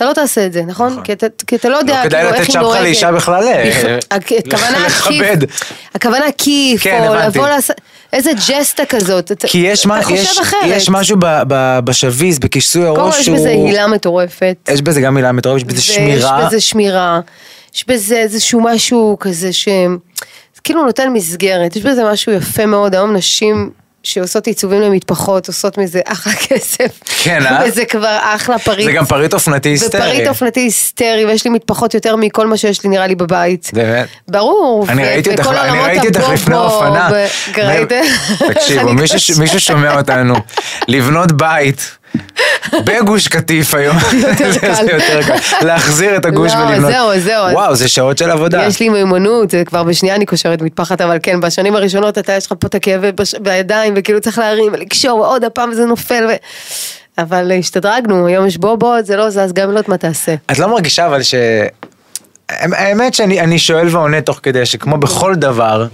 [0.00, 1.00] אתה לא תעשה את זה, נכון?
[1.04, 2.82] כי אתה- כי אתה לא יודע לא כדאי כאילו, לתת איך היא נוהגת.
[2.82, 4.88] לאישה בכלל, אה, הכוונה.
[5.08, 5.50] כיף,
[5.94, 7.38] הכוונה כיף, כן, או הבנתי.
[7.38, 7.76] לבוא לעשות,
[8.12, 10.82] איזה ג'סטה כזאת, אתה- כי יש, חושב יש.
[10.82, 11.16] יש משהו
[11.84, 13.28] בשביס, בכיסוי קודם כל הראש יש.
[13.28, 14.56] בזה הילה מטורפת.
[14.72, 16.36] יש בזה גם הילה מטורפת, יש בזה שמירה.
[16.36, 17.20] ויש בזה שמירה,
[17.74, 19.68] יש בזה איזשהו משהו כזה ש...
[20.64, 23.70] כאילו נותן מסגרת, יש בזה משהו יפה מאוד, היום נשים
[24.02, 27.00] שעושות עיצובים למטפחות, עושות מזה אחלה כסף.
[27.22, 27.64] כן, אה?
[27.68, 28.84] וזה כבר אחלה פריט.
[28.84, 30.00] זה גם פריט אופנתי היסטרי.
[30.00, 33.70] ופריט אופנתי היסטרי, ויש לי מטפחות יותר מכל מה שיש לי נראה לי בבית.
[33.72, 34.08] באמת?
[34.28, 34.86] ברור.
[34.88, 36.54] אני ראיתי אותך, אני ראיתי אותך לפני.
[36.56, 37.26] ו-
[37.58, 37.94] ראיתם?
[38.54, 39.32] תקשיבו, אני מישהו- קשה.
[39.38, 40.34] מישהו שומע אותנו,
[40.88, 41.96] לבנות בית.
[42.84, 43.96] בגוש קטיף היום,
[44.28, 44.74] יותר קל.
[44.74, 46.92] זה יותר קל, להחזיר את הגוש לא, ולבנות.
[46.92, 47.52] זהו, זהו.
[47.52, 48.66] וואו, זה שעות של עבודה.
[48.66, 52.46] יש לי מיומנות, זה כבר בשנייה אני קושרת מטפחת, אבל כן, בשנים הראשונות אתה, יש
[52.46, 53.02] לך פה את הכאב
[53.40, 56.32] בידיים, וכאילו צריך להרים ולקשור, ועוד הפעם זה נופל, ו...
[57.18, 60.34] אבל השתדרגנו, היום יש בובו, זה לא זז, גם לא יודעת מה תעשה.
[60.52, 61.34] את לא מרגישה אבל ש...
[62.48, 65.86] האמת שאני אני שואל ועונה תוך כדי שכמו בכל דבר,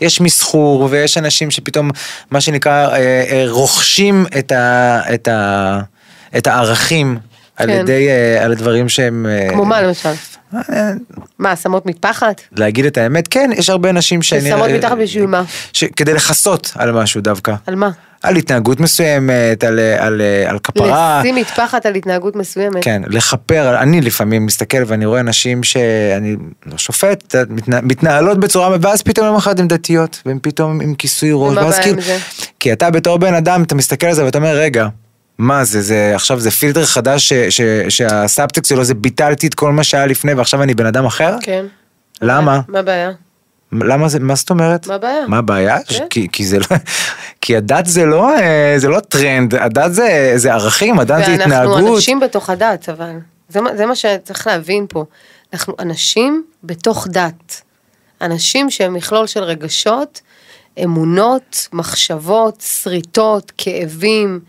[0.00, 1.90] יש מסחור ויש אנשים שפתאום,
[2.30, 2.96] מה שנקרא, אה,
[3.30, 5.80] אה, רוכשים את, ה, את, ה,
[6.36, 7.18] את הערכים
[7.56, 7.80] על כן.
[7.80, 9.26] ידי, אה, על הדברים שהם...
[9.28, 10.12] אה, כמו מה למשל?
[10.54, 10.90] אה,
[11.38, 12.40] מה, שמות מטפחת?
[12.52, 14.50] להגיד את האמת, כן, יש הרבה אנשים שאני...
[14.50, 15.42] שמות מתחת בשביל מה?
[15.72, 15.84] ש...
[15.84, 17.54] כדי לכסות על משהו דווקא.
[17.66, 17.90] על מה?
[18.22, 21.20] על התנהגות מסוימת, על, על, על כפרה.
[21.20, 22.84] לשים מטפחת על התנהגות מסוימת.
[22.84, 29.02] כן, לכפר, אני לפעמים מסתכל ואני רואה נשים שאני לא שופט, מתנה- מתנהלות בצורה, ואז
[29.02, 32.18] פתאום יום אחד הן דתיות, והן פתאום עם כיסוי ראש, ואז כאילו, זה?
[32.60, 34.88] כי אתה בתור בן אדם, אתה מסתכל על זה ואתה אומר, רגע,
[35.38, 39.72] מה זה, זה עכשיו זה פילטר חדש ש, ש, שהסאבטקסט שלו זה ביטלתי את כל
[39.72, 41.36] מה שהיה לפני ועכשיו אני בן אדם אחר?
[41.42, 41.64] כן.
[42.22, 42.60] למה?
[42.68, 43.10] מה הבעיה?
[43.72, 44.86] למה זה, מה זאת אומרת?
[44.86, 45.26] מה הבעיה?
[45.26, 45.78] מה הבעיה?
[45.88, 46.06] כן.
[46.10, 46.64] כי, כי זה לא,
[47.40, 51.74] כי הדת זה לא, אה, זה לא טרנד, הדת זה, זה ערכים, הדת זה התנהגות.
[51.76, 53.10] ואנחנו אנשים בתוך הדת, אבל
[53.48, 55.04] זה, מה- זה מה שצריך להבין פה.
[55.52, 57.60] אנחנו אנשים בתוך דת.
[58.22, 60.20] אנשים שהם מכלול של רגשות,
[60.84, 64.40] אמונות, מחשבות, שריטות, כאבים,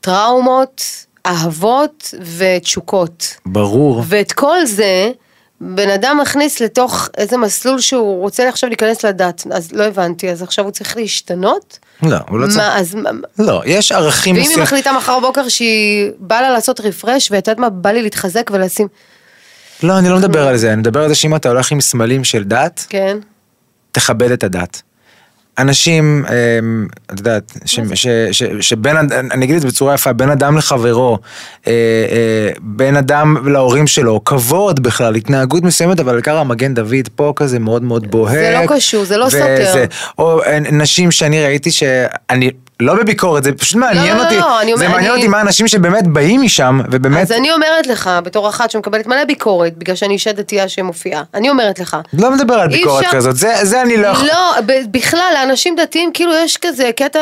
[0.00, 0.82] טראומות,
[1.26, 3.36] אהבות ותשוקות.
[3.46, 4.02] ברור.
[4.06, 5.10] ואת כל זה,
[5.60, 10.42] בן אדם מכניס לתוך איזה מסלול שהוא רוצה עכשיו להיכנס לדת, אז לא הבנתי, אז
[10.42, 11.78] עכשיו הוא צריך להשתנות?
[12.02, 12.58] לא, הוא לא צריך.
[12.58, 12.96] מה, אז
[13.38, 14.64] לא, יש ערכים ואם היא מסוימים.
[14.64, 18.88] מחליטה מחר בבוקר שהיא בא לה לעשות רפרש, ואת יודעת מה, בא לי להתחזק ולשים,
[19.82, 22.24] לא, אני לא מדבר על זה, אני מדבר על זה שאם אתה הולך עם סמלים
[22.24, 23.18] של דת, כן,
[23.92, 24.82] תכבד את הדת.
[25.58, 28.96] אנשים, אמ, את יודעת, ש- ש- ש- שבין,
[29.32, 31.18] אני אגיד את זה בצורה יפה, בין אדם לחברו,
[31.66, 37.32] אה, אה, בין אדם להורים שלו, כבוד בכלל, התנהגות מסוימת, אבל עיקר המגן דוד פה
[37.36, 38.34] כזה מאוד מאוד בוהק.
[38.34, 39.84] זה לא קשור, זה לא סותר.
[40.18, 42.50] או אה, נשים שאני ראיתי שאני...
[42.80, 45.38] לא בביקורת, זה פשוט מעניין לא, אותי, לא, אני זה אומר, מעניין אני- אותי מה
[45.38, 49.96] האנשים שבאמת באים משם, ובאמת, אז אני אומרת לך, בתור אחת שמקבלת מלא ביקורת, בגלל
[49.96, 53.82] שאני אישה דתייה שמופיעה, אני אומרת לך, לא מדבר על ביקורת אפשר- כזאת, זה, זה
[53.82, 54.28] אני לא יכול...
[54.28, 54.54] לא,
[54.90, 57.18] בכלל, לאנשים דתיים, כאילו יש כזה קטע,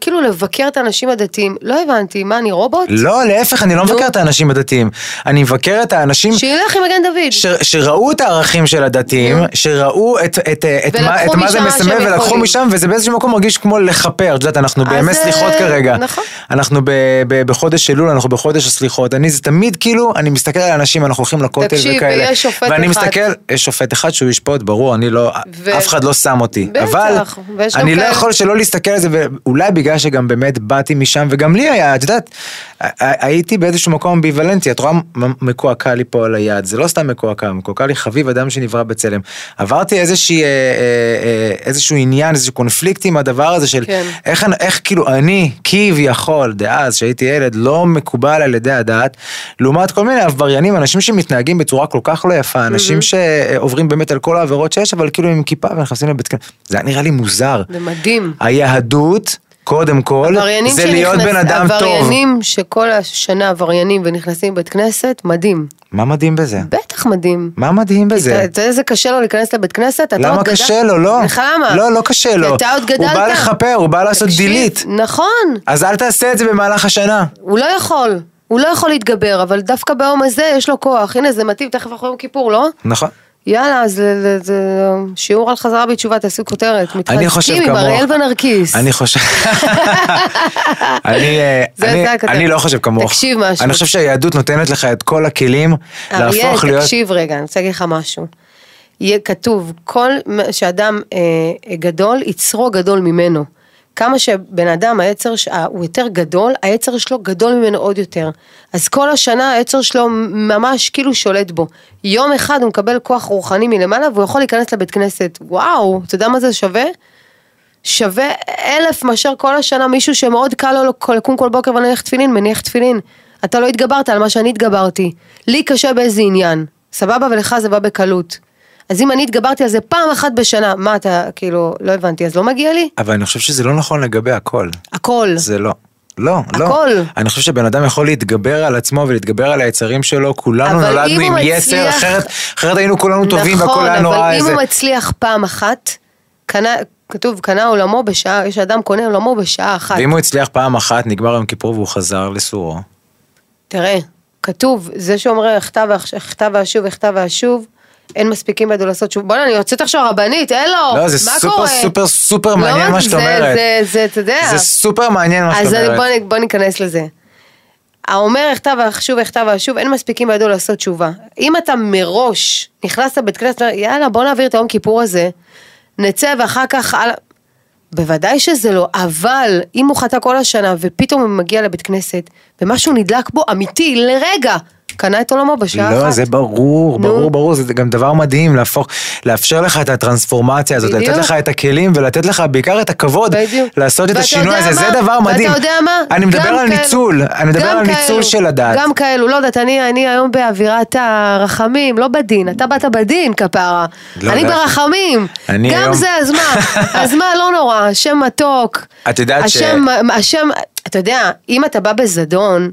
[0.00, 2.86] כאילו לבקר את האנשים הדתיים, לא הבנתי, מה, אני רובוט?
[2.88, 4.90] לא, להפך, אני לא מבקר את האנשים הדתיים.
[5.26, 7.30] אני מבקר את האנשים שילך עם מגן דוד.
[7.32, 12.36] ש, שראו את הערכים של הדתיים, שראו את, את, את, את מה זה מסמל ולקחו.
[12.38, 15.96] משם, וזה באיזשהו מקום מרגיש כמו לכפר, את יודעת, אנחנו בימי אה, סליחות כרגע.
[15.96, 16.24] נכון.
[16.50, 16.90] אנחנו ב,
[17.28, 19.14] ב, בחודש אלול, אנחנו בחודש הסליחות.
[19.14, 22.28] אני זה תמיד כאילו, אני מסתכל על אנשים, אנחנו הולכים לכותל תקשיב, וכאלה.
[22.28, 23.00] ויש שופט ואני אחד.
[23.00, 26.68] מסתכל, יש שופט אחד שהוא ישפוט, ברור, אני לא, ו- אף אחד לא שם אותי.
[26.72, 27.22] בטח, אבל
[27.76, 28.12] אני לא כאלה.
[28.12, 32.02] יכול שלא להסתכל על זה, ואולי בגלל שגם באמת באתי משם, וגם לי היה, את
[32.02, 32.30] יודעת,
[33.00, 34.92] הייתי באיזשהו מקום אמביוולנטי, את רואה
[35.42, 39.20] מקועקע לי פה על היד, זה לא סתם מקועקע, מקועקע לי חביב אדם שנברא בצלם.
[39.56, 40.50] עברתי איזושהי, אה, אה,
[41.24, 44.06] אה, איזשהו עניין, איזשהו קונפליקט עם הדבר הזה של כן.
[44.26, 49.16] איך, איך כאילו אני, כביכול, דאז, שהייתי ילד, לא מקובל על ידי הדת,
[49.60, 54.18] לעומת כל מיני עבריינים, אנשים שמתנהגים בצורה כל כך לא יפה, אנשים שעוברים באמת על
[54.18, 57.62] כל העבירות שיש, אבל כאילו עם כיפה ונכנסים לבית כנסת, זה נראה לי מוזר.
[57.72, 58.32] זה מדהים.
[58.40, 59.36] היהדות,
[59.66, 61.72] קודם כל, עבריינים זה להיות שנכנס- בן אדם טוב.
[61.82, 65.66] עבריינים שכל השנה עבריינים ונכנסים לבית כנסת, מדהים.
[65.92, 66.60] מה מדהים בזה?
[66.68, 67.50] בטח מדהים.
[67.56, 68.34] מה מדהים בזה?
[68.34, 70.12] אתה יודע איזה קשה לו להיכנס לבית כנסת?
[70.12, 70.98] למה עוד גדל- קשה לו?
[70.98, 71.22] לא.
[71.24, 71.74] לך למה?
[71.76, 72.54] לא, לא קשה לו.
[72.56, 73.00] אתה עוד גדלת.
[73.00, 74.84] הוא בא לכפר, הוא בא לעשות תקשיב, דילית.
[74.88, 77.24] נכון, אז אל תעשה את זה במהלך השנה.
[77.40, 78.18] הוא לא יכול.
[78.48, 81.16] הוא לא יכול להתגבר, אבל דווקא ביום הזה יש לו כוח.
[81.16, 82.68] הנה, זה מתאים, תכף אנחנו יום כיפור, לא?
[82.84, 83.08] נכון.
[83.46, 84.02] יאללה, אז
[85.16, 86.88] שיעור על חזרה בתשובה, תעשו כותרת.
[87.08, 87.76] אני חושב מתחזקים עם.
[87.76, 88.76] אריאל ונרקיס.
[88.76, 89.20] אני חושב...
[91.04, 91.64] אני, אה,
[92.28, 93.12] אני- לא חושב כמוך.
[93.12, 93.64] תקשיב משהו.
[93.64, 95.76] אני חושב שהיהדות נותנת לך את כל הכלים
[96.12, 96.82] להפוך אריאל, להיות...
[96.82, 98.26] תקשיב רגע, אני רוצה להגיד לך משהו.
[99.00, 100.10] יהיה כתוב, כל
[100.50, 101.18] שאדם אה,
[101.76, 103.44] גדול, יצרו גדול ממנו.
[103.96, 105.34] כמה שבן אדם, היצר
[105.68, 108.30] הוא יותר גדול, היצר שלו גדול ממנו עוד יותר.
[108.72, 111.66] אז כל השנה היצר שלו ממש כאילו שולט בו.
[112.04, 115.38] יום אחד הוא מקבל כוח רוחני מלמעלה והוא יכול להיכנס לבית כנסת.
[115.40, 116.84] וואו, אתה יודע מה זה שווה?
[117.84, 118.28] שווה
[118.64, 123.00] אלף מאשר כל השנה מישהו שמאוד קל לו לקום כל בוקר ולהניח תפילין, מניח תפילין.
[123.44, 125.12] אתה לא התגברת על מה שאני התגברתי.
[125.46, 126.66] לי קשה באיזה עניין.
[126.92, 128.38] סבבה ולך זה בא בקלות.
[128.88, 132.34] אז אם אני התגברתי על זה פעם אחת בשנה, מה אתה, כאילו, לא הבנתי, אז
[132.36, 132.88] לא מגיע לי?
[132.98, 134.68] אבל אני חושב שזה לא נכון לגבי הכל.
[134.92, 135.28] הכל.
[135.36, 135.72] זה לא.
[136.18, 136.64] לא, לא.
[136.64, 136.88] הכל.
[137.16, 141.34] אני חושב שבן אדם יכול להתגבר על עצמו ולהתגבר על היצרים שלו, כולנו נולדנו עם
[141.40, 142.26] יצר, מצליח- אחרת,
[142.58, 144.52] אחרת היינו כולנו טובים והכל היה נכון, נורא אבל אם איזה...
[144.52, 145.90] הוא מצליח פעם אחת,
[146.46, 146.70] קנה,
[147.08, 149.94] כתוב, קנה עולמו בשעה, יש אדם קונה עולמו בשעה אחת.
[149.98, 152.78] ואם הוא הצליח פעם אחת, נגמר יום כיפור והוא חזר לסורו.
[153.68, 153.98] תראה,
[154.42, 155.84] כתוב, זה שאומר אחטא
[156.52, 157.66] ואשוב, אחטא ואשוב,
[158.16, 159.28] אין מספיקים בידו לעשות שוב.
[159.28, 161.66] בוא'נה, אני יוצאת עכשיו רבנית, הלו, לא, זה מה סופר קורה?
[161.68, 163.54] סופר סופר לא, מעניין מה שאת אומרת.
[163.56, 164.40] זה, זה, אתה יודע.
[164.50, 165.96] זה סופר מעניין מה שאת אז אומרת.
[165.96, 167.06] בוא, נ- בוא ניכנס לזה.
[168.08, 171.10] האומר אחטא ואשוב, אחטא ואשוב, אין מספיקים בידו לעשות תשובה.
[171.40, 175.30] אם אתה מראש נכנס לבית כנסת, יאללה, בוא נעביר את היום כיפור הזה,
[175.98, 176.94] נצא ואחר כך...
[176.94, 177.10] על...
[177.92, 182.30] בוודאי שזה לא, אבל אם הוא חטא כל השנה ופתאום הוא מגיע לבית כנסת
[182.62, 184.56] ומשהו נדלק בו אמיתי לרגע,
[184.96, 186.04] קנה את עולמו בשעה אחת.
[186.04, 187.08] לא, זה ברור, נו.
[187.08, 188.86] ברור, ברור, זה גם דבר מדהים להפוך,
[189.26, 191.10] לאפשר לך את הטרנספורמציה הזאת, בדיוק.
[191.10, 193.68] לתת לך את הכלים ולתת לך בעיקר את הכבוד, בדיוק.
[193.76, 195.00] לעשות את השינוי הזה, זה מה?
[195.02, 195.48] דבר מדהים.
[195.50, 195.90] ואתה יודע מה?
[196.10, 198.78] אני מדבר על כאלו- ניצול, אני מדבר על ניצול כאלו- של הדעת.
[198.78, 203.86] גם כאלו, לא יודעת, אני, אני היום באווירת הרחמים, לא בדין, אתה באת בדין כפרה.
[204.22, 204.56] לא, אני להפך.
[204.56, 205.26] ברחמים.
[205.48, 206.54] אני גם היום- זה, אז מה?
[207.02, 208.86] אז מה, לא נורא, השם מתוק.
[209.10, 210.48] את יודעת ש- השם, השם,
[210.86, 211.18] אתה יודע,
[211.48, 212.70] אם אתה בא בזדון,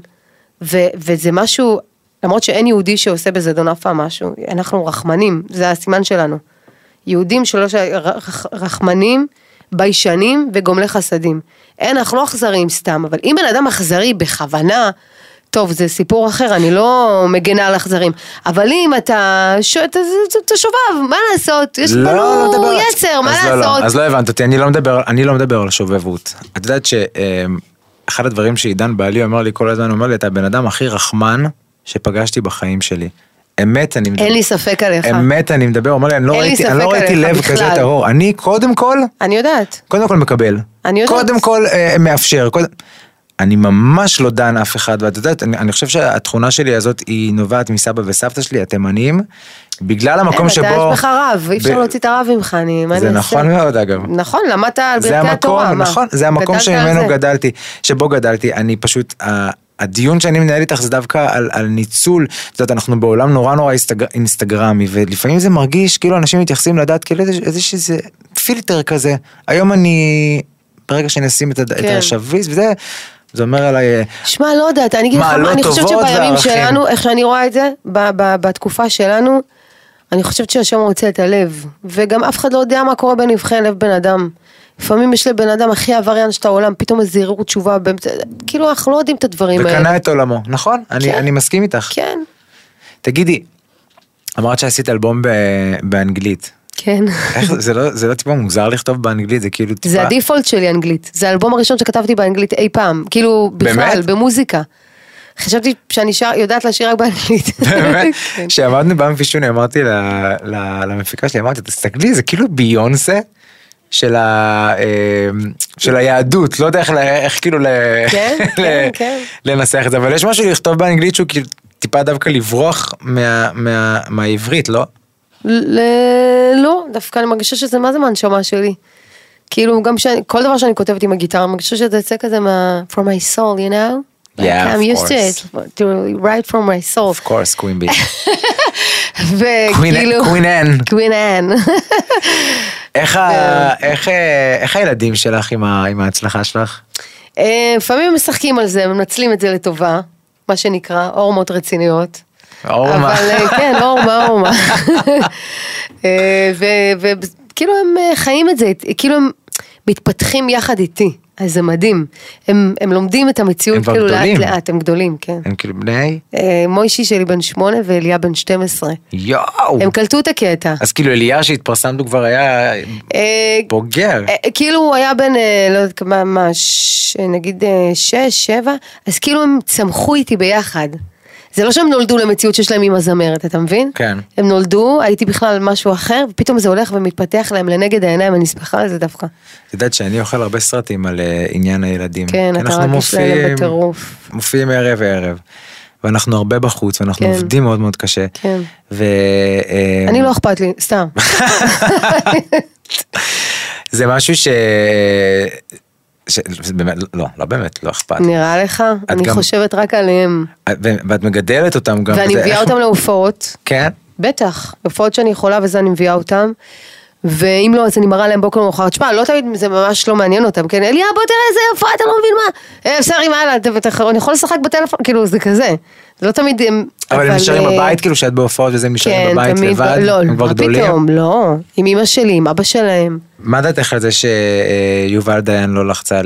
[0.62, 1.80] ו, וזה משהו,
[2.24, 6.38] למרות שאין יהודי שעושה בזדון אף פעם משהו, אנחנו רחמנים, זה הסימן שלנו.
[7.06, 9.26] יהודים שלא, ש- רח- רחמנים,
[9.72, 11.40] ביישנים וגומלי חסדים.
[11.78, 14.90] אין, אנחנו לא אכזריים סתם, אבל אם בן אדם אכזרי בכוונה,
[15.50, 18.12] טוב, זה סיפור אחר, אני לא מגנה על אכזרים.
[18.46, 19.76] אבל אם אתה, ש...
[19.76, 19.98] אתה,
[20.56, 20.74] שובב,
[21.10, 21.78] מה לעשות?
[21.78, 23.80] יש לא, לא לנו מדבר- יצר, מה אז לא, לעשות?
[23.80, 26.34] לא, אז לא הבנת אותי, אני לא מדבר, אני לא מדבר על שובבות.
[26.56, 30.44] את יודעת שאחד הדברים שעידן בעלי אומר לי כל הזמן, הוא אומר לי, אתה הבן
[30.44, 31.44] אדם הכי רחמן
[31.84, 33.08] שפגשתי בחיים שלי.
[33.62, 34.24] אמת אני מדבר.
[34.24, 35.06] אין לי ספק עליך.
[35.06, 37.56] אמת אני מדבר, הוא אומר לי, אני לא ראיתי, אני לא ראיתי לב בכלל.
[37.56, 38.10] כזה טהור.
[38.10, 39.80] אני קודם כל, אני יודעת.
[39.88, 40.58] קודם כל מקבל.
[40.84, 41.18] אני יודעת.
[41.18, 42.50] קודם כל אה, מאפשר.
[42.50, 42.66] קודם...
[43.40, 47.34] אני ממש לא דן אף אחד, ואת יודעת, אני, אני חושב שהתכונה שלי הזאת היא
[47.34, 49.20] נובעת מסבא וסבתא שלי, התימנים,
[49.82, 50.66] בגלל המקום שבו...
[50.66, 53.10] אתה יש לך רב, אי אפשר ב- להוציא את הרב ממך, אני, מה זה?
[53.10, 54.00] נכון מאוד אגב.
[54.08, 55.74] נכון, למדת על ברכי התורה?
[55.74, 57.08] נכון, זה המקום שממנו.
[57.08, 57.50] גדלתי,
[57.82, 59.14] שבו גדלתי, אני פשוט,
[59.78, 63.70] הדיון שאני מנהל איתך זה דווקא על, על ניצול, את יודעת, אנחנו בעולם נורא נורא
[63.70, 67.32] אינסטגר, אינסטגרמי, ולפעמים זה מרגיש כאילו אנשים מתייחסים לדת כאילו איזה-
[67.72, 67.98] איזה
[68.44, 69.14] פילטר כזה,
[69.48, 70.40] היום אני,
[70.88, 71.96] ברגע שאני אשים את, הד- את כן.
[71.96, 72.72] השביס וזה,
[73.32, 76.36] זה אומר עליי, אה, שמע, לא יודעת, אני אגיד לך, מה, אני חושבת שבימים.
[76.36, 79.40] שלנו, איך שאני רואה את זה, ב- ב- בתקופה שלנו,
[80.12, 83.74] אני חושבת שהשם רוצה את הלב, וגם אף אחד לא יודע מה קורה בנבחי לב
[83.78, 84.28] בן אדם.
[84.78, 88.10] לפעמים יש לבן אדם הכי עבריין של העולם, פתאום איזה ערעור תשובה, באמצע,
[88.46, 89.78] כאילו אנחנו לא יודעים את הדברים האלה.
[89.78, 90.82] וקנה את עולמו, נכון?
[90.90, 91.14] אני, כן.
[91.14, 91.88] אני מסכים איתך.
[91.90, 92.18] כן,
[93.00, 93.42] תגידי,
[94.38, 95.28] אמרת שעשית אלבום ב,
[95.82, 96.50] באנגלית.
[96.76, 97.04] כן.
[97.34, 99.88] איך, זה, לא, זה לא טיפה מוזר לכתוב באנגלית, זה כאילו טיפה...
[99.88, 104.06] זה הדיפולט שלי אנגלית, זה האלבום הראשון שכתבתי באנגלית אי פעם, כאילו בכלל, באמת?
[104.06, 104.62] במוזיקה.
[105.38, 107.60] חשבתי שאני שר, יודעת לשיר רק באנגלית.
[107.70, 108.48] באמת, כן.
[108.48, 109.80] כשעמדנו באמפי שוני אמרתי
[110.86, 113.18] למפיקה שלי, אמרתי, תסתכלי, זה כאילו ביונסה
[113.94, 115.28] של, ה, אה,
[115.78, 117.58] של היהדות, לא יודע איך, איך כאילו
[118.10, 119.18] כן, ל- כן, כן.
[119.44, 121.46] לנסח את זה, אבל יש משהו לכתוב באנגלית שהוא כאילו
[121.78, 124.84] טיפה דווקא לברוח מה, מה, מהעברית, לא?
[125.44, 125.80] ל-
[126.62, 128.74] לא, דווקא אני מרגישה שזה מה זה מהנשמה שלי.
[129.50, 132.82] כאילו גם שאני, כל דבר שאני כותבת עם הגיטרה, אני מרגישה שזה יוצא כזה מה...
[132.92, 133.94] from my soul, you know?
[134.38, 135.44] Yeah, Like, I'm of used to course.
[135.54, 135.84] it, to
[136.24, 137.10] write from my soul.
[137.14, 137.86] Of course, קווין בי.
[139.38, 140.24] וכאילו...
[140.24, 140.78] קווין אן.
[140.90, 141.50] קווין אן.
[142.94, 146.80] איך ה- איך, אה, איך הילדים שלך עם ה- עם ההצלחה שלך?
[147.38, 150.00] אה, לפעמים הם משחקים על זה, מנצלים את זה לטובה,
[150.48, 152.20] מה שנקרא, אורמות רציניות.
[152.70, 152.94] אורמה.
[152.96, 154.50] אבל אה, כן, אורמה, אורמה.
[156.98, 159.30] וכאילו הם חיים את זה, כאילו הם
[159.88, 162.06] מתפתחים יחד איתי, אז זה מדהים.
[162.48, 164.36] הם, הם לומדים את המציאות הם כאילו לאט גדולים.
[164.40, 165.38] לאט, הם גדולים, כן.
[165.44, 166.18] הם כאילו בני?
[166.34, 168.90] אה, מוישי שלי בן שמונה ואליה בן 12.
[169.12, 169.78] יואו.
[169.82, 170.74] הם קלטו את הקטע.
[170.80, 172.72] אז כאילו אליה שהתפרסמת הוא כבר היה
[173.14, 174.24] אה, בוגר.
[174.28, 178.74] אה, כאילו הוא היה בן, אה, לא יודעת כמה, מה, ש- נגיד אה, שש, שבע,
[179.06, 180.88] אז כאילו הם צמחו איתי ביחד.
[181.54, 183.90] זה לא שהם נולדו למציאות שיש להם אימא זמרת, אתה מבין?
[183.94, 184.18] כן.
[184.36, 188.80] הם נולדו, הייתי בכלל משהו אחר, ופתאום זה הולך ומתפתח להם לנגד העיניים, אני שמחה
[188.80, 189.26] על זה דווקא.
[189.68, 192.26] את יודעת שאני אוכל הרבה סרטים על אה, עניין הילדים.
[192.26, 194.28] כן, אתה רגיש להם בטירוף.
[194.32, 195.38] מופיעים ערב ערב.
[196.04, 197.32] ואנחנו הרבה בחוץ, ואנחנו כן.
[197.32, 198.26] עובדים מאוד מאוד קשה.
[198.34, 198.60] כן.
[198.92, 199.04] ו...
[199.68, 201.06] אה, אני לא אכפת לי, סתם.
[203.90, 204.48] זה משהו ש...
[206.28, 206.38] ש...
[206.74, 208.20] באמת, לא, לא באמת, לא אכפת.
[208.20, 208.84] נראה לך?
[209.08, 210.44] אני גם- חושבת רק עליהם.
[210.82, 212.16] ו- ואת מגדלת אותם גם.
[212.16, 213.56] ואני מביאה איך- אותם להופעות.
[213.64, 213.88] כן?
[214.18, 216.52] בטח, הופעות שאני יכולה וזה אני מביאה אותם.
[217.24, 218.92] ואם לא, אז אני מראה להם בוקר למחרת.
[218.92, 220.82] שמע, לא תמיד זה ממש לא מעניין אותם, כן?
[220.82, 222.50] אליה, בוא תראה איזה יפה, אתה לא מבין מה.
[222.90, 223.56] אה, בסדר, עם הלאה,
[224.10, 225.74] אני יכול לשחק בטלפון, כאילו, זה כזה.
[226.18, 226.86] זה לא תמיד הם...
[227.10, 229.98] אבל הם נשארים אה, בבית, כאילו שאת בהופעות וזה הם נשארים כן, בבית לבד?
[230.00, 230.84] לא, הם כבר גדולים?
[230.84, 231.54] פתאום, לא.
[231.76, 233.18] עם אמא שלי, עם אבא שלהם.
[233.38, 236.20] מה דעתך על זה שיובל דיין לא לחצה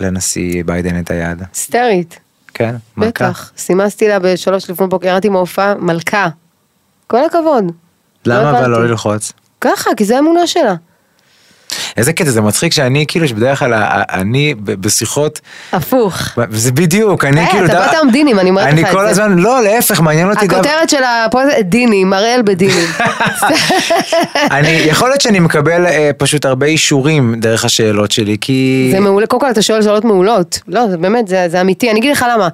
[0.00, 1.42] לנשיא ביידן את היד?
[1.54, 2.18] היסטרית.
[2.54, 2.74] כן?
[2.96, 3.10] מלכה?
[3.10, 3.52] בטח.
[3.58, 6.28] סימסתי לה בשלוש לפנות בוקר, ירדתי מההופעה, מלכה.
[7.06, 7.72] כל הכבוד.
[8.26, 8.66] למה אבל.
[8.66, 9.32] לא ללחוץ?
[9.60, 10.74] ככה, כי זה האמונה שלה.
[11.96, 15.40] איזה קטע, זה מצחיק שאני כאילו, שבדרך כלל אני בשיחות,
[15.72, 16.18] הפוך.
[16.50, 19.04] זה בדיוק, אני אה, כאילו, אתה באת עם דינים, אני אומרת לך את אני כל
[19.04, 19.10] זה.
[19.10, 22.86] הזמן, לא, להפך, מעניין אותי דווקא, הכותרת של הפוד זה דינים, אראל בדינים.
[24.56, 28.88] אני, יכול להיות שאני מקבל אה, פשוט הרבה אישורים דרך השאלות שלי, כי...
[28.92, 30.60] זה מעולה, קודם כל אתה שואל שאלות מעולות.
[30.68, 31.90] לא, זה באמת, זה, זה אמיתי.
[31.90, 32.48] אני אגיד לך למה.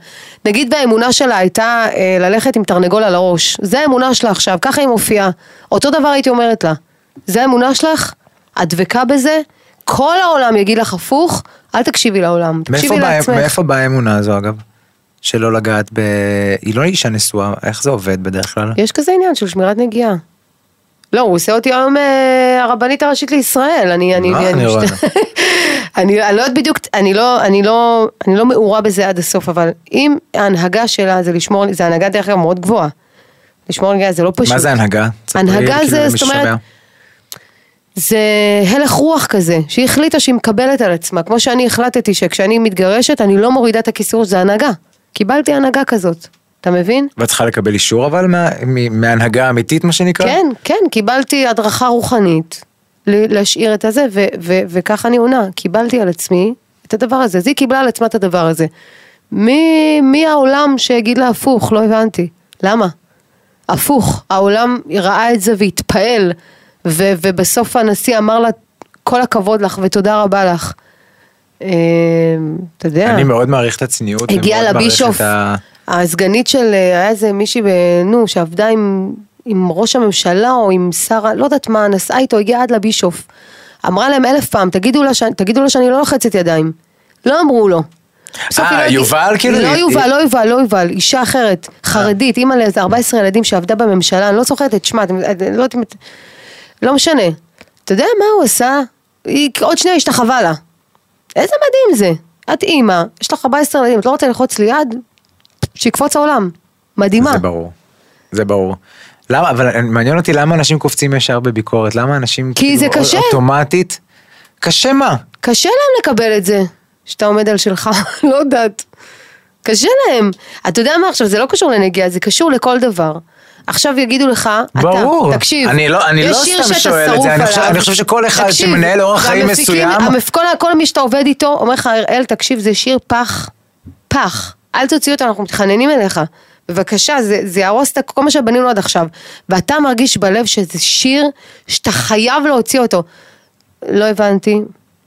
[0.44, 3.56] נגיד והאמונה שלה הייתה אה, ללכת עם תרנגול על הראש.
[3.62, 5.30] זה האמונה שלה עכשיו, ככה היא מופיעה.
[5.72, 6.72] אותו דבר הייתי אומרת לה.
[7.26, 8.12] זה האמונה שלך?
[8.62, 9.40] את דבקה בזה?
[9.84, 11.42] כל העולם יגיד לך הפוך,
[11.74, 13.36] אל תקשיבי לעולם, תקשיבי לעצמך.
[13.36, 14.54] מאיפה באה האמונה הזו אגב?
[15.20, 16.00] שלא לגעת ב...
[16.62, 18.72] היא לא אישה נשואה, איך זה עובד בדרך כלל?
[18.76, 20.14] יש כזה עניין של שמירת נגיעה.
[21.12, 24.84] לא, הוא עושה אותי היום אה, הרבנית הראשית לישראל, אני, אני, מה, אני רואה.
[25.96, 29.48] אני, אני לא יודעת בדיוק, אני לא, אני לא, אני לא מעורה בזה עד הסוף,
[29.48, 32.88] אבל אם ההנהגה שלה זה לשמור, זה הנהגה דרך אגב מאוד גבוהה.
[33.68, 34.52] לשמור נגיעה זה לא פשוט.
[34.52, 35.08] מה זה הנהגה?
[35.34, 36.58] הנהגה זה, זאת אומרת.
[37.94, 38.18] זה
[38.68, 43.36] הלך רוח כזה, שהיא החליטה שהיא מקבלת על עצמה, כמו שאני החלטתי שכשאני מתגרשת אני
[43.36, 44.70] לא מורידה את הכיסור, זה הנהגה.
[45.14, 46.26] קיבלתי הנהגה כזאת,
[46.60, 47.08] אתה מבין?
[47.18, 48.48] ואת צריכה לקבל אישור אבל מה-
[48.90, 50.26] מהנהגה אמיתית מה שנקרא?
[50.26, 52.64] כן, כן, קיבלתי הדרכה רוחנית
[53.06, 56.54] להשאיר את הזה, ו- ו- וככה אני עונה, קיבלתי על עצמי
[56.86, 58.66] את הדבר הזה, אז היא קיבלה על עצמה את הדבר הזה.
[59.32, 61.72] מי, מי העולם שיגיד לה הפוך?
[61.72, 62.28] לא הבנתי.
[62.62, 62.88] למה?
[63.68, 66.32] הפוך, העולם ראה את זה והתפעל,
[66.86, 68.48] ו- ובסוף הנשיא אמר לה,
[69.04, 70.72] כל הכבוד לך ותודה רבה לך.
[71.62, 71.68] אה,
[72.78, 73.10] אתה יודע.
[73.14, 74.30] אני מאוד מעריך את הצניעות.
[74.30, 75.54] הגיעה לבישוף, ה-
[75.88, 77.66] הסגנית של, אה, היה איזה מישהי, ב-
[78.04, 79.12] נו, שעבדה עם,
[79.44, 83.26] עם ראש הממשלה או עם שר, ה- לא יודעת מה, נסעה איתו, הגיעה עד לבישוף.
[83.86, 86.72] אמרה להם אלף פעם, תגידו לה, ש- תגידו לו שאני לא לוחצת ידיים.
[87.26, 87.82] לא אמרו לו.
[88.58, 89.58] אה, לא יובל כאילו?
[89.60, 94.28] לא יובל, לא יובל, לא יובל, אישה אחרת, חרדית, אימא לאיזה 14 ילדים שעבדה בממשלה,
[94.28, 95.82] אני לא זוכרת את שמה, אני לא יודעת אם...
[95.82, 95.94] את-
[96.82, 97.22] לא משנה.
[97.84, 98.80] אתה יודע מה הוא עשה?
[99.24, 100.52] היא עוד שנייה השתחווה לה.
[101.36, 102.12] איזה מדהים זה.
[102.52, 104.94] את אימא, יש לך 14 ילדים, את לא רוצה ללחוץ לי יד?
[105.74, 106.50] שיקפוץ העולם.
[106.96, 107.32] מדהימה.
[107.32, 107.72] זה ברור.
[108.32, 108.76] זה ברור.
[109.30, 113.18] למה, אבל מעניין אותי למה אנשים קופצים ישר בביקורת, למה אנשים כי זה קשה.
[113.18, 114.00] אוטומטית,
[114.60, 115.16] קשה מה?
[115.40, 116.62] קשה להם לקבל את זה,
[117.04, 117.90] שאתה עומד על שלך,
[118.30, 118.84] לא יודעת.
[119.62, 120.30] קשה להם.
[120.68, 123.12] אתה יודע מה עכשיו, זה לא קשור לנגיעה, זה קשור לכל דבר.
[123.66, 125.28] עכשיו יגידו לך, ברור.
[125.30, 127.60] אתה, תקשיב, אני לא- אני יש לא שיר סתם שאתה שואל את זה, אני חושב-.
[127.60, 131.22] אני חושב שכל אחד תקשיב, שמנהל אורח חיים מסוים- המפ- כל, כל מי שאתה עובד
[131.26, 133.48] איתו, אומר לך, הראל, תקשיב, זה שיר פח,
[134.08, 134.54] פח.
[134.74, 136.20] אל תוציא אותו, אנחנו מתחננים אליך.
[136.68, 139.06] בבקשה, זה, זה יהרוס את כל מה שבנינו עד עכשיו.
[139.48, 141.24] ואתה מרגיש בלב שזה שיר
[141.66, 143.02] שאתה חייב להוציא אותו.
[143.88, 144.60] לא הבנתי,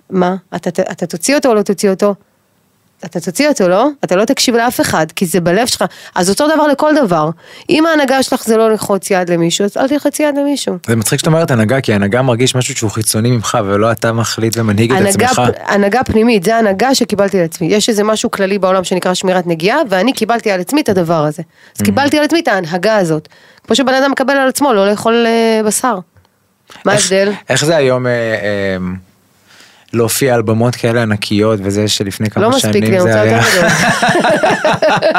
[0.09, 0.35] מה?
[0.55, 2.15] אתה, אתה, אתה תוציא אותו או לא תוציא אותו?
[3.05, 3.87] אתה תוציא אותו, לא?
[4.03, 5.83] אתה לא תקשיב לאף אחד, כי זה בלב שלך.
[6.15, 7.29] אז אותו דבר לכל דבר.
[7.69, 10.77] אם ההנהגה שלך זה לא ללחוץ יד למישהו, אז אל תלחצי יד למישהו.
[10.87, 14.57] זה מצחיק שאת אומרת הנהגה, כי הנהגה מרגיש משהו שהוא חיצוני ממך, ולא אתה מחליט
[14.57, 15.41] ומנהיג את הנהגה, עצמך.
[15.65, 17.67] הנהגה פנימית, זה הנהגה שקיבלתי על עצמי.
[17.67, 21.43] יש איזה משהו כללי בעולם שנקרא שמירת נגיעה, ואני קיבלתי על עצמי את הדבר הזה.
[21.75, 21.85] אז Mm-hmm.
[21.85, 23.27] קיבלתי על עצמי את ההנהגה הזאת.
[23.67, 25.99] כמו שבן אדם מקבל על עצמו לא לאכול אה, בשר.
[26.85, 27.31] מה ההבדל?
[27.49, 28.77] איך זה היום אה, אה,
[29.93, 33.21] להופיע על במות כאלה ענקיות, וזה שלפני כמה לא שנים מספיק לי, אני זה רוצה
[33.21, 33.37] היה.
[33.37, 33.69] יותר גדול.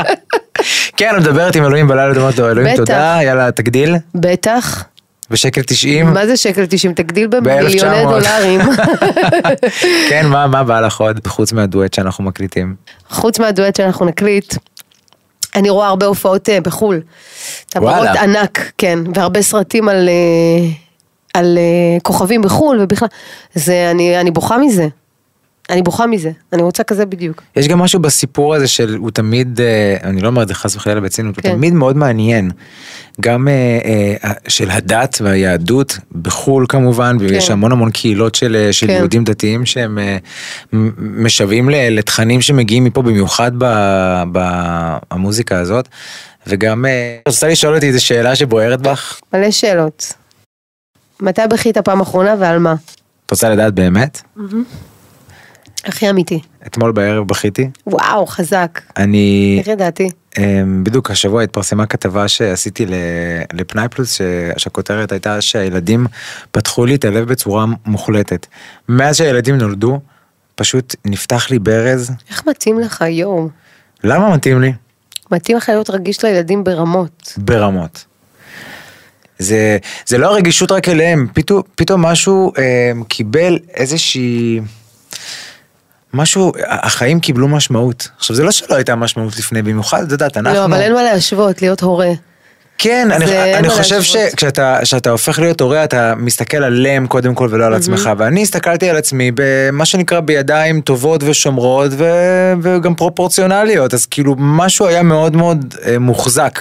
[0.96, 2.76] כן, מדברת עם אלוהים בלילה, אומרת לו אלוהים בטח.
[2.78, 4.84] תודה, יאללה תגדיל, בטח.
[5.30, 6.06] בשקל 90.
[6.06, 6.94] מה זה שקל 90?
[6.94, 8.08] תגדיל במיליוני ב-1900.
[8.08, 8.60] דולרים.
[10.08, 12.74] כן, מה מה בא לך עוד, חוץ מהדואט שאנחנו מקליטים?
[13.08, 14.54] חוץ מהדואט שאנחנו נקליט,
[15.54, 17.00] אני רואה הרבה הופעות אה, בחו"ל.
[17.76, 18.22] וואלה.
[18.22, 20.68] ענק, כן, והרבה סרטים על, אה,
[21.36, 23.08] על אה, כוכבים בחו"ל ובכלל.
[23.54, 24.88] זה, אני, אני בוכה מזה.
[25.70, 27.42] אני בוכה מזה, אני רוצה כזה בדיוק.
[27.56, 30.76] יש גם משהו בסיפור הזה של הוא תמיד, אה, אני לא אומר את זה חס
[30.76, 31.48] וחלילה בציניות, כן.
[31.48, 32.50] הוא תמיד מאוד מעניין.
[33.20, 37.52] גם אה, של הדת והיהדות, בחו"ל כמובן, ויש כן.
[37.52, 38.92] המון המון קהילות של, של כן.
[38.92, 39.98] יהודים דתיים שהם
[40.98, 43.52] משוועים לתכנים שמגיעים מפה במיוחד
[44.32, 45.88] במוזיקה הזאת.
[46.46, 46.84] וגם,
[47.28, 49.20] רוצה לשאול אותי איזו שאלה שבוערת בך?
[49.32, 50.14] מלא שאלות.
[51.20, 52.74] מתי בכית פעם אחרונה ועל מה?
[53.26, 54.22] את רוצה לדעת באמת?
[55.84, 56.40] הכי אמיתי.
[56.66, 57.70] אתמול בערב בכיתי.
[57.86, 58.80] וואו, חזק.
[58.96, 60.10] אני איך ידעתי?
[60.38, 62.86] אמ, בדיוק השבוע התפרסמה כתבה שעשיתי
[63.52, 64.20] לפנאי פלוס
[64.56, 66.06] שהכותרת הייתה שהילדים
[66.50, 68.46] פתחו לי את הלב בצורה מוחלטת.
[68.88, 70.00] מאז שהילדים נולדו
[70.54, 72.12] פשוט נפתח לי ברז.
[72.30, 73.48] איך מתאים לך, יואו?
[74.04, 74.72] למה מתאים לי?
[75.30, 77.34] מתאים לך להיות רגיש לילדים ברמות.
[77.36, 78.04] ברמות.
[79.38, 84.60] זה, זה לא הרגישות רק אליהם, פתאום, פתאום משהו אמ, קיבל איזושהי...
[86.14, 88.08] משהו, החיים קיבלו משמעות.
[88.18, 90.58] עכשיו זה לא שלא הייתה משמעות לפני, במיוחד, את יודעת, אנחנו...
[90.58, 92.12] לא, אבל אין מה להשוות, להיות הורה.
[92.78, 94.02] כן, אני, אני חושב.
[94.02, 98.90] שכשאתה כשאתה הופך להיות הורה, אתה מסתכל עליהם קודם כל ולא על עצמך, ואני הסתכלתי
[98.90, 102.04] על עצמי במה שנקרא בידיים טובות ושומרות ו,
[102.62, 106.60] וגם פרופורציונליות, אז כאילו משהו היה מאוד מאוד אה, מוחזק,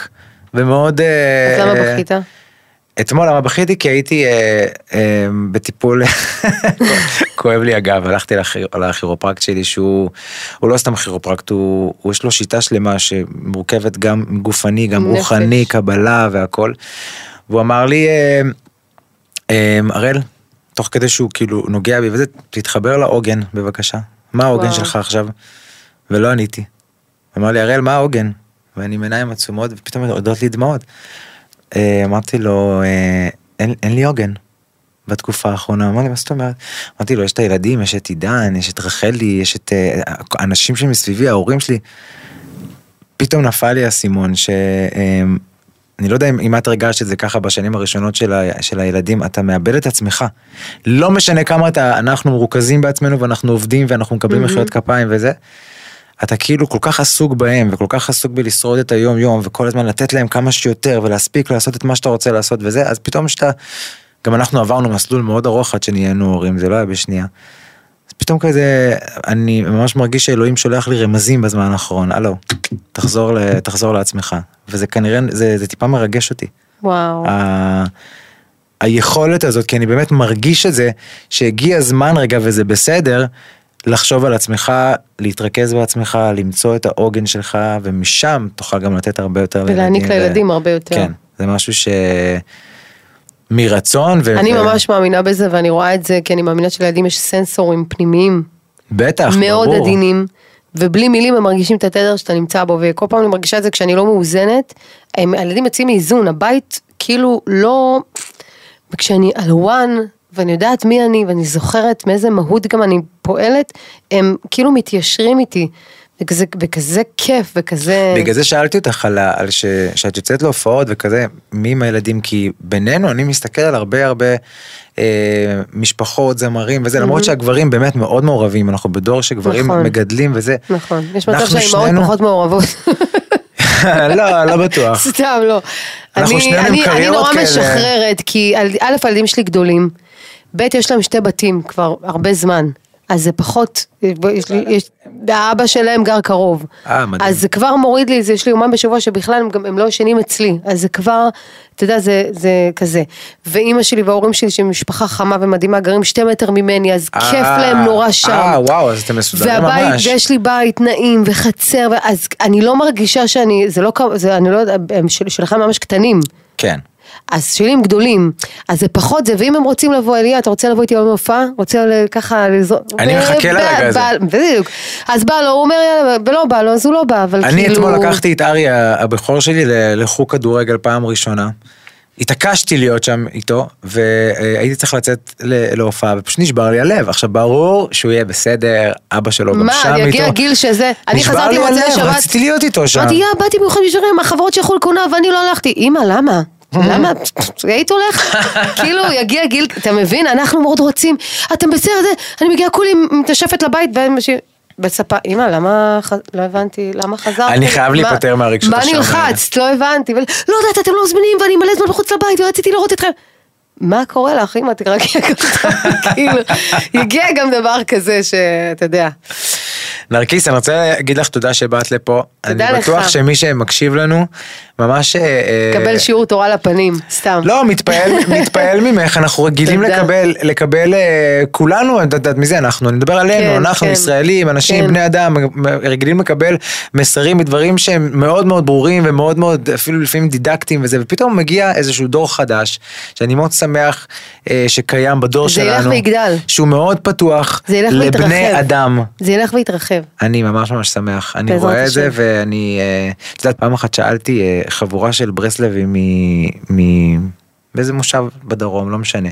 [0.53, 1.01] ומאוד...
[1.01, 2.11] אה, אז למה בכית?
[3.01, 3.77] אתמול למה בכיתי?
[3.77, 6.03] כי הייתי אה, אה, בטיפול,
[7.35, 10.09] כואב לי הגב, הלכתי לכיר- לכירופרקט שלי שהוא
[10.59, 15.17] הוא לא סתם כירופרקט, הוא, הוא יש לו שיטה שלמה שמורכבת גם גופני, גם נפש.
[15.17, 16.73] רוחני, קבלה והכל.
[17.49, 18.41] והוא אמר לי, אה,
[19.51, 20.17] אה, הראל,
[20.73, 23.97] תוך כדי שהוא כאילו נוגע בי וזה, תתחבר לעוגן בבקשה.
[24.33, 24.71] מה העוגן.
[24.71, 25.27] שלך עכשיו?
[26.11, 26.63] ולא עניתי.
[27.37, 28.31] אמר לי, הראל, מה העוגן?
[28.77, 30.83] ואני עם עיניים עצומות ופתאום יורדות לי דמעות.
[31.76, 34.34] אה, אמרתי לו, אה, אין, אין לי עוגן
[35.07, 35.89] בתקופה האחרונה.
[35.89, 36.55] אמר לי, מה זאת אומרת?
[36.99, 40.01] אמרתי לו, יש את הילדים, יש את עידן, יש את רחלי, יש את אה,
[40.39, 41.80] האנשים שמסביבי, ההורים שלי.
[43.18, 44.49] פתאום נפל לי האסימון ש...
[44.49, 45.24] אה,
[45.99, 48.80] אני לא יודע אם, אם את הרגשת את זה ככה בשנים הראשונות של, ה, של
[48.80, 50.26] הילדים, אתה מאבד את עצמך.
[50.86, 55.32] לא משנה כמה אתה, אנחנו מרוכזים בעצמנו ואנחנו עובדים ואנחנו מקבלים מחיאות כפיים וזה.
[56.24, 59.86] אתה כאילו כל כך עסוק בהם וכל כך עסוק בלשרוד את היום יום וכל הזמן
[59.86, 63.51] לתת להם כמה שיותר ולהספיק לעשות את מה שאתה רוצה לעשות וזה, אז פתאום שאתה,
[64.26, 67.26] גם אנחנו עברנו מסלול מאוד ארוך עד שנהיינו הורים, זה לא היה בשנייה.
[68.07, 68.95] אז פתאום כזה,
[69.28, 72.36] אני ממש מרגיש שאלוהים שולח לי רמזים בזמן האחרון, הלו,
[72.91, 74.36] תחזור, ל, תחזור לעצמך.
[74.70, 76.47] וזה כנראה, זה, זה טיפה מרגש אותי.
[76.84, 77.28] וואו.
[77.28, 77.84] ה...
[78.82, 80.91] היכולת הזאת, כי אני באמת מרגיש את זה,
[81.30, 83.26] שהגיע הזמן רגע וזה בסדר,
[83.86, 84.71] לחשוב על עצמך,
[85.19, 90.51] להתרכז בעצמך, למצוא את העוגן שלך, ומשם תוכל גם לתת הרבה יותר ולהעניק ו- לילדים
[90.51, 90.95] הרבה יותר.
[90.95, 91.88] כן, זה משהו ש...
[93.51, 94.39] מרצון ו...
[94.39, 98.43] אני ממש מאמינה בזה ואני רואה את זה כי אני מאמינה שלילדים יש סנסורים פנימיים
[98.91, 99.88] בטח, מאוד ברור.
[99.88, 100.25] עדינים.
[100.75, 103.71] ובלי מילים הם מרגישים את התדר שאתה נמצא בו וכל פעם אני מרגישה את זה
[103.71, 104.73] כשאני לא מאוזנת
[105.17, 107.99] הם, הילדים יוצאים מאיזון הבית כאילו לא
[108.91, 109.89] וכשאני על וואן
[110.36, 113.73] ואני יודעת מי אני ואני זוכרת מאיזה מהות גם אני פועלת
[114.11, 115.67] הם כאילו מתיישרים איתי
[116.21, 119.65] וכזה, וכזה כיף וכזה בגלל זה שאלתי אותך על, על ש,
[119.95, 122.21] שאת יוצאת להופעות וכזה, מי עם הילדים?
[122.21, 124.25] כי בינינו אני מסתכל על הרבה הרבה
[124.99, 125.03] אה,
[125.73, 129.83] משפחות, זמרים וזה, למרות שהגברים באמת מאוד מעורבים, אנחנו בדור שגברים נכון.
[129.83, 130.55] מגדלים וזה.
[130.69, 132.63] נכון יש מצב שהאימהות שנינו- פחות מעורבות.
[134.15, 135.07] לא, לא בטוח.
[135.09, 135.61] סתם לא.
[136.17, 137.43] אנחנו אני, שנינו עם אני, אני קריירות נורא כאלה.
[137.43, 139.89] משחררת, כי א', הילדים שלי גדולים,
[140.56, 142.70] ב', יש להם שתי בתים כבר הרבה זמן.
[143.10, 143.86] אז זה פחות,
[144.34, 144.89] יש לי, יש,
[145.28, 146.66] האבא שלהם גר קרוב.
[146.88, 147.30] אה, מדהים.
[147.30, 149.88] אז זה כבר מוריד לי, זה יש לי יומיים בשבוע שבכלל הם, גם, הם לא
[149.88, 151.30] ישנים אצלי, אז זה כבר,
[151.76, 153.03] אתה יודע, זה, זה כזה.
[153.45, 157.58] ואימא שלי וההורים שלי, שהם משפחה חמה ומדהימה, גרים שתי מטר ממני, אז כיף אה,
[157.58, 158.32] להם נורא שם.
[158.32, 160.08] אה, וואו, אז אתם מסודרים והבית, ממש.
[160.08, 164.58] ויש לי בית נעים וחצר, אז אני לא מרגישה שאני, זה לא, זה, אני לא
[164.58, 166.20] יודעת, הם של, שלכם ממש קטנים.
[166.58, 166.80] כן.
[167.32, 168.32] אז הם גדולים,
[168.67, 171.45] אז זה פחות זה, ואם הם רוצים לבוא אליה, אתה רוצה לבוא איתי היום להופעה?
[171.57, 172.82] רוצה ככה לזרוק?
[172.99, 173.99] אני מחכה לרגע הזה.
[174.21, 174.67] בדיוק.
[175.07, 177.53] אז בא לו, הוא אומר יאללה, ולא בא לו, אז הוא לא בא, אבל כאילו...
[177.53, 179.63] אני אתמול לקחתי את ארי הבכור שלי
[179.95, 181.49] לחוג כדורגל פעם ראשונה.
[182.19, 185.34] התעקשתי להיות שם איתו, והייתי צריך לצאת
[185.76, 187.09] להופעה, ופשוט נשבר לי הלב.
[187.09, 190.07] עכשיו, ברור שהוא יהיה בסדר, אבא שלו גם מה, שם איתו.
[190.07, 192.99] יגיע גיל שזה, אני נשבר חזרתי לי מוצאי הלב, שבת, רציתי להיות איתו שם.
[192.99, 195.73] אמרתי, יא, באתי במיוחד בשבילכם, החברות שלחו לקונה ואני לא הלכתי.
[195.78, 196.41] אמא, למה?
[196.84, 197.11] למה?
[197.63, 198.36] היית הולך?
[198.82, 200.28] כאילו, יגיע גיל, אתה מבין?
[200.28, 201.17] אנחנו מאוד רוצים,
[201.53, 202.09] אתם בסדר, זה,
[202.41, 203.89] אני מגיעה כולי מתשפת לבית,
[204.80, 205.99] בספה, אמא, למה,
[206.34, 207.49] לא הבנתי, למה חזרת?
[207.51, 208.99] אני חייב מה- להיפטר מהרגשות מה השם האלה.
[208.99, 209.57] נלחצת?
[209.57, 210.19] לא הבנתי, לא
[210.61, 213.11] יודעת, אתם לא זמינים ואני מלא זמן מחוץ לבית ורציתי לראות אתכם.
[213.82, 215.34] מה קורה לך, אמא, תרגי הכל
[216.13, 216.32] כאילו,
[216.93, 219.09] הגיע גם דבר כזה שאתה יודע.
[220.12, 222.24] נרקיס, אני רוצה להגיד לך תודה שבאת לפה.
[222.41, 223.10] תודה אני בטוח לך.
[223.10, 224.26] שמי שמקשיב לנו,
[224.80, 225.16] ממש...
[225.16, 227.41] אה, קבל שיעור תורה לפנים, סתם.
[227.43, 229.82] לא, מתפעל, מתפעל ממך, אנחנו רגילים.
[229.82, 233.93] לקבל, לקבל אה, כולנו, את יודעת מי זה אנחנו, אני מדבר עלינו, כן, אנחנו כן.
[233.93, 234.88] ישראלים, אנשים, כן.
[234.88, 235.38] בני אדם,
[235.84, 236.58] רגילים לקבל
[236.93, 242.08] מסרים מדברים שהם מאוד מאוד ברורים ומאוד מאוד אפילו לפעמים דידקטיים וזה, ופתאום מגיע איזשהו
[242.08, 242.80] דור חדש,
[243.16, 244.08] שאני מאוד שמח
[244.49, 246.36] אה, שקיים בדור זה שלנו, ילך ויגדל.
[246.47, 248.56] שהוא מאוד פתוח זה לבני ויתרחב.
[248.60, 249.03] אדם.
[249.20, 249.94] זה ילך ויתרחב.
[250.21, 252.09] אני ממש ממש שמח, אני רואה את זה.
[252.11, 255.95] ואני, אה, את יודעת, פעם אחת שאלתי אה, חבורה של ברסלבים.
[257.75, 259.29] באיזה מושב בדרום, לא משנה.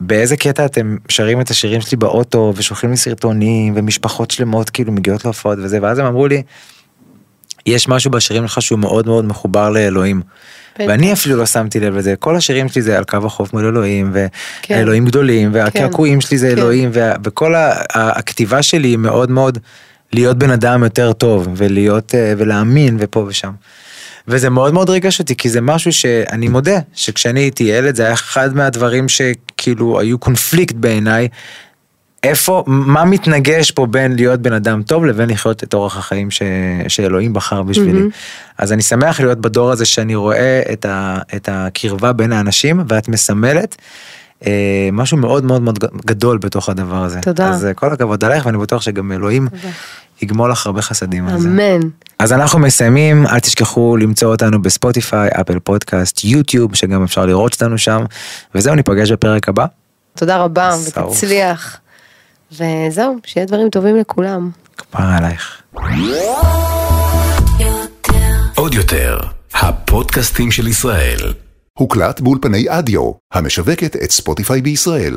[0.00, 5.24] באיזה קטע אתם שרים את השירים שלי באוטו ושולחים לי סרטונים ומשפחות שלמות כאילו מגיעות
[5.24, 6.42] להופעות וזה, ואז הם אמרו לי,
[7.66, 10.20] יש משהו בשירים שלך שהוא מאוד מאוד מחובר לאלוהים.
[10.74, 10.84] בטח.
[10.88, 14.12] ואני אפילו לא שמתי לב לזה, כל השירים שלי זה על קו החוף מול אלוהים,
[14.62, 14.74] כן.
[14.74, 16.58] ואלוהים גדולים, והקעקועים שלי זה כן.
[16.58, 19.58] אלוהים, וה- וכל ה- הכתיבה שלי היא מאוד מאוד
[20.12, 23.50] להיות בן אדם יותר טוב, ולהיות, אה, ולהאמין, ופה ושם.
[24.28, 28.12] וזה מאוד מאוד ריגש אותי, כי זה משהו שאני מודה, שכשאני הייתי ילד, זה היה
[28.12, 31.28] אחד מהדברים שכאילו היו קונפליקט בעיניי.
[32.28, 36.42] איפה, מה מתנגש פה בין להיות בן אדם טוב לבין לחיות את אורח החיים ש,
[36.88, 38.02] שאלוהים בחר בשבילי.
[38.58, 43.08] אז אני שמח להיות בדור הזה שאני רואה את, ה, את הקרבה בין האנשים ואת
[43.08, 43.76] מסמלת
[44.46, 47.20] אה, משהו מאוד מאוד מאוד גדול בתוך הדבר הזה.
[47.20, 47.48] תודה.
[47.48, 49.48] אז אה, כל הכבוד עלייך ואני בטוח שגם אלוהים
[50.22, 51.48] יגמול לך הרבה חסדים על זה.
[51.48, 51.80] אמן.
[52.18, 57.78] אז אנחנו מסיימים, אל תשכחו למצוא אותנו בספוטיפיי, אפל פודקאסט, יוטיוב, שגם אפשר לראות אותנו
[57.78, 58.04] שם,
[58.54, 59.66] וזהו, ניפגש בפרק הבא.
[60.14, 60.76] תודה רבה.
[60.86, 61.80] ותצליח.
[62.52, 64.50] וזהו, שיהיה דברים טובים לכולם.
[64.76, 65.62] כפרה עלייך.
[68.56, 69.18] עוד יותר,
[69.54, 71.18] הפודקאסטים של ישראל.
[71.78, 75.14] הוקלט באולפני אדיו, המשווקת את ספוטיפיי בישראל.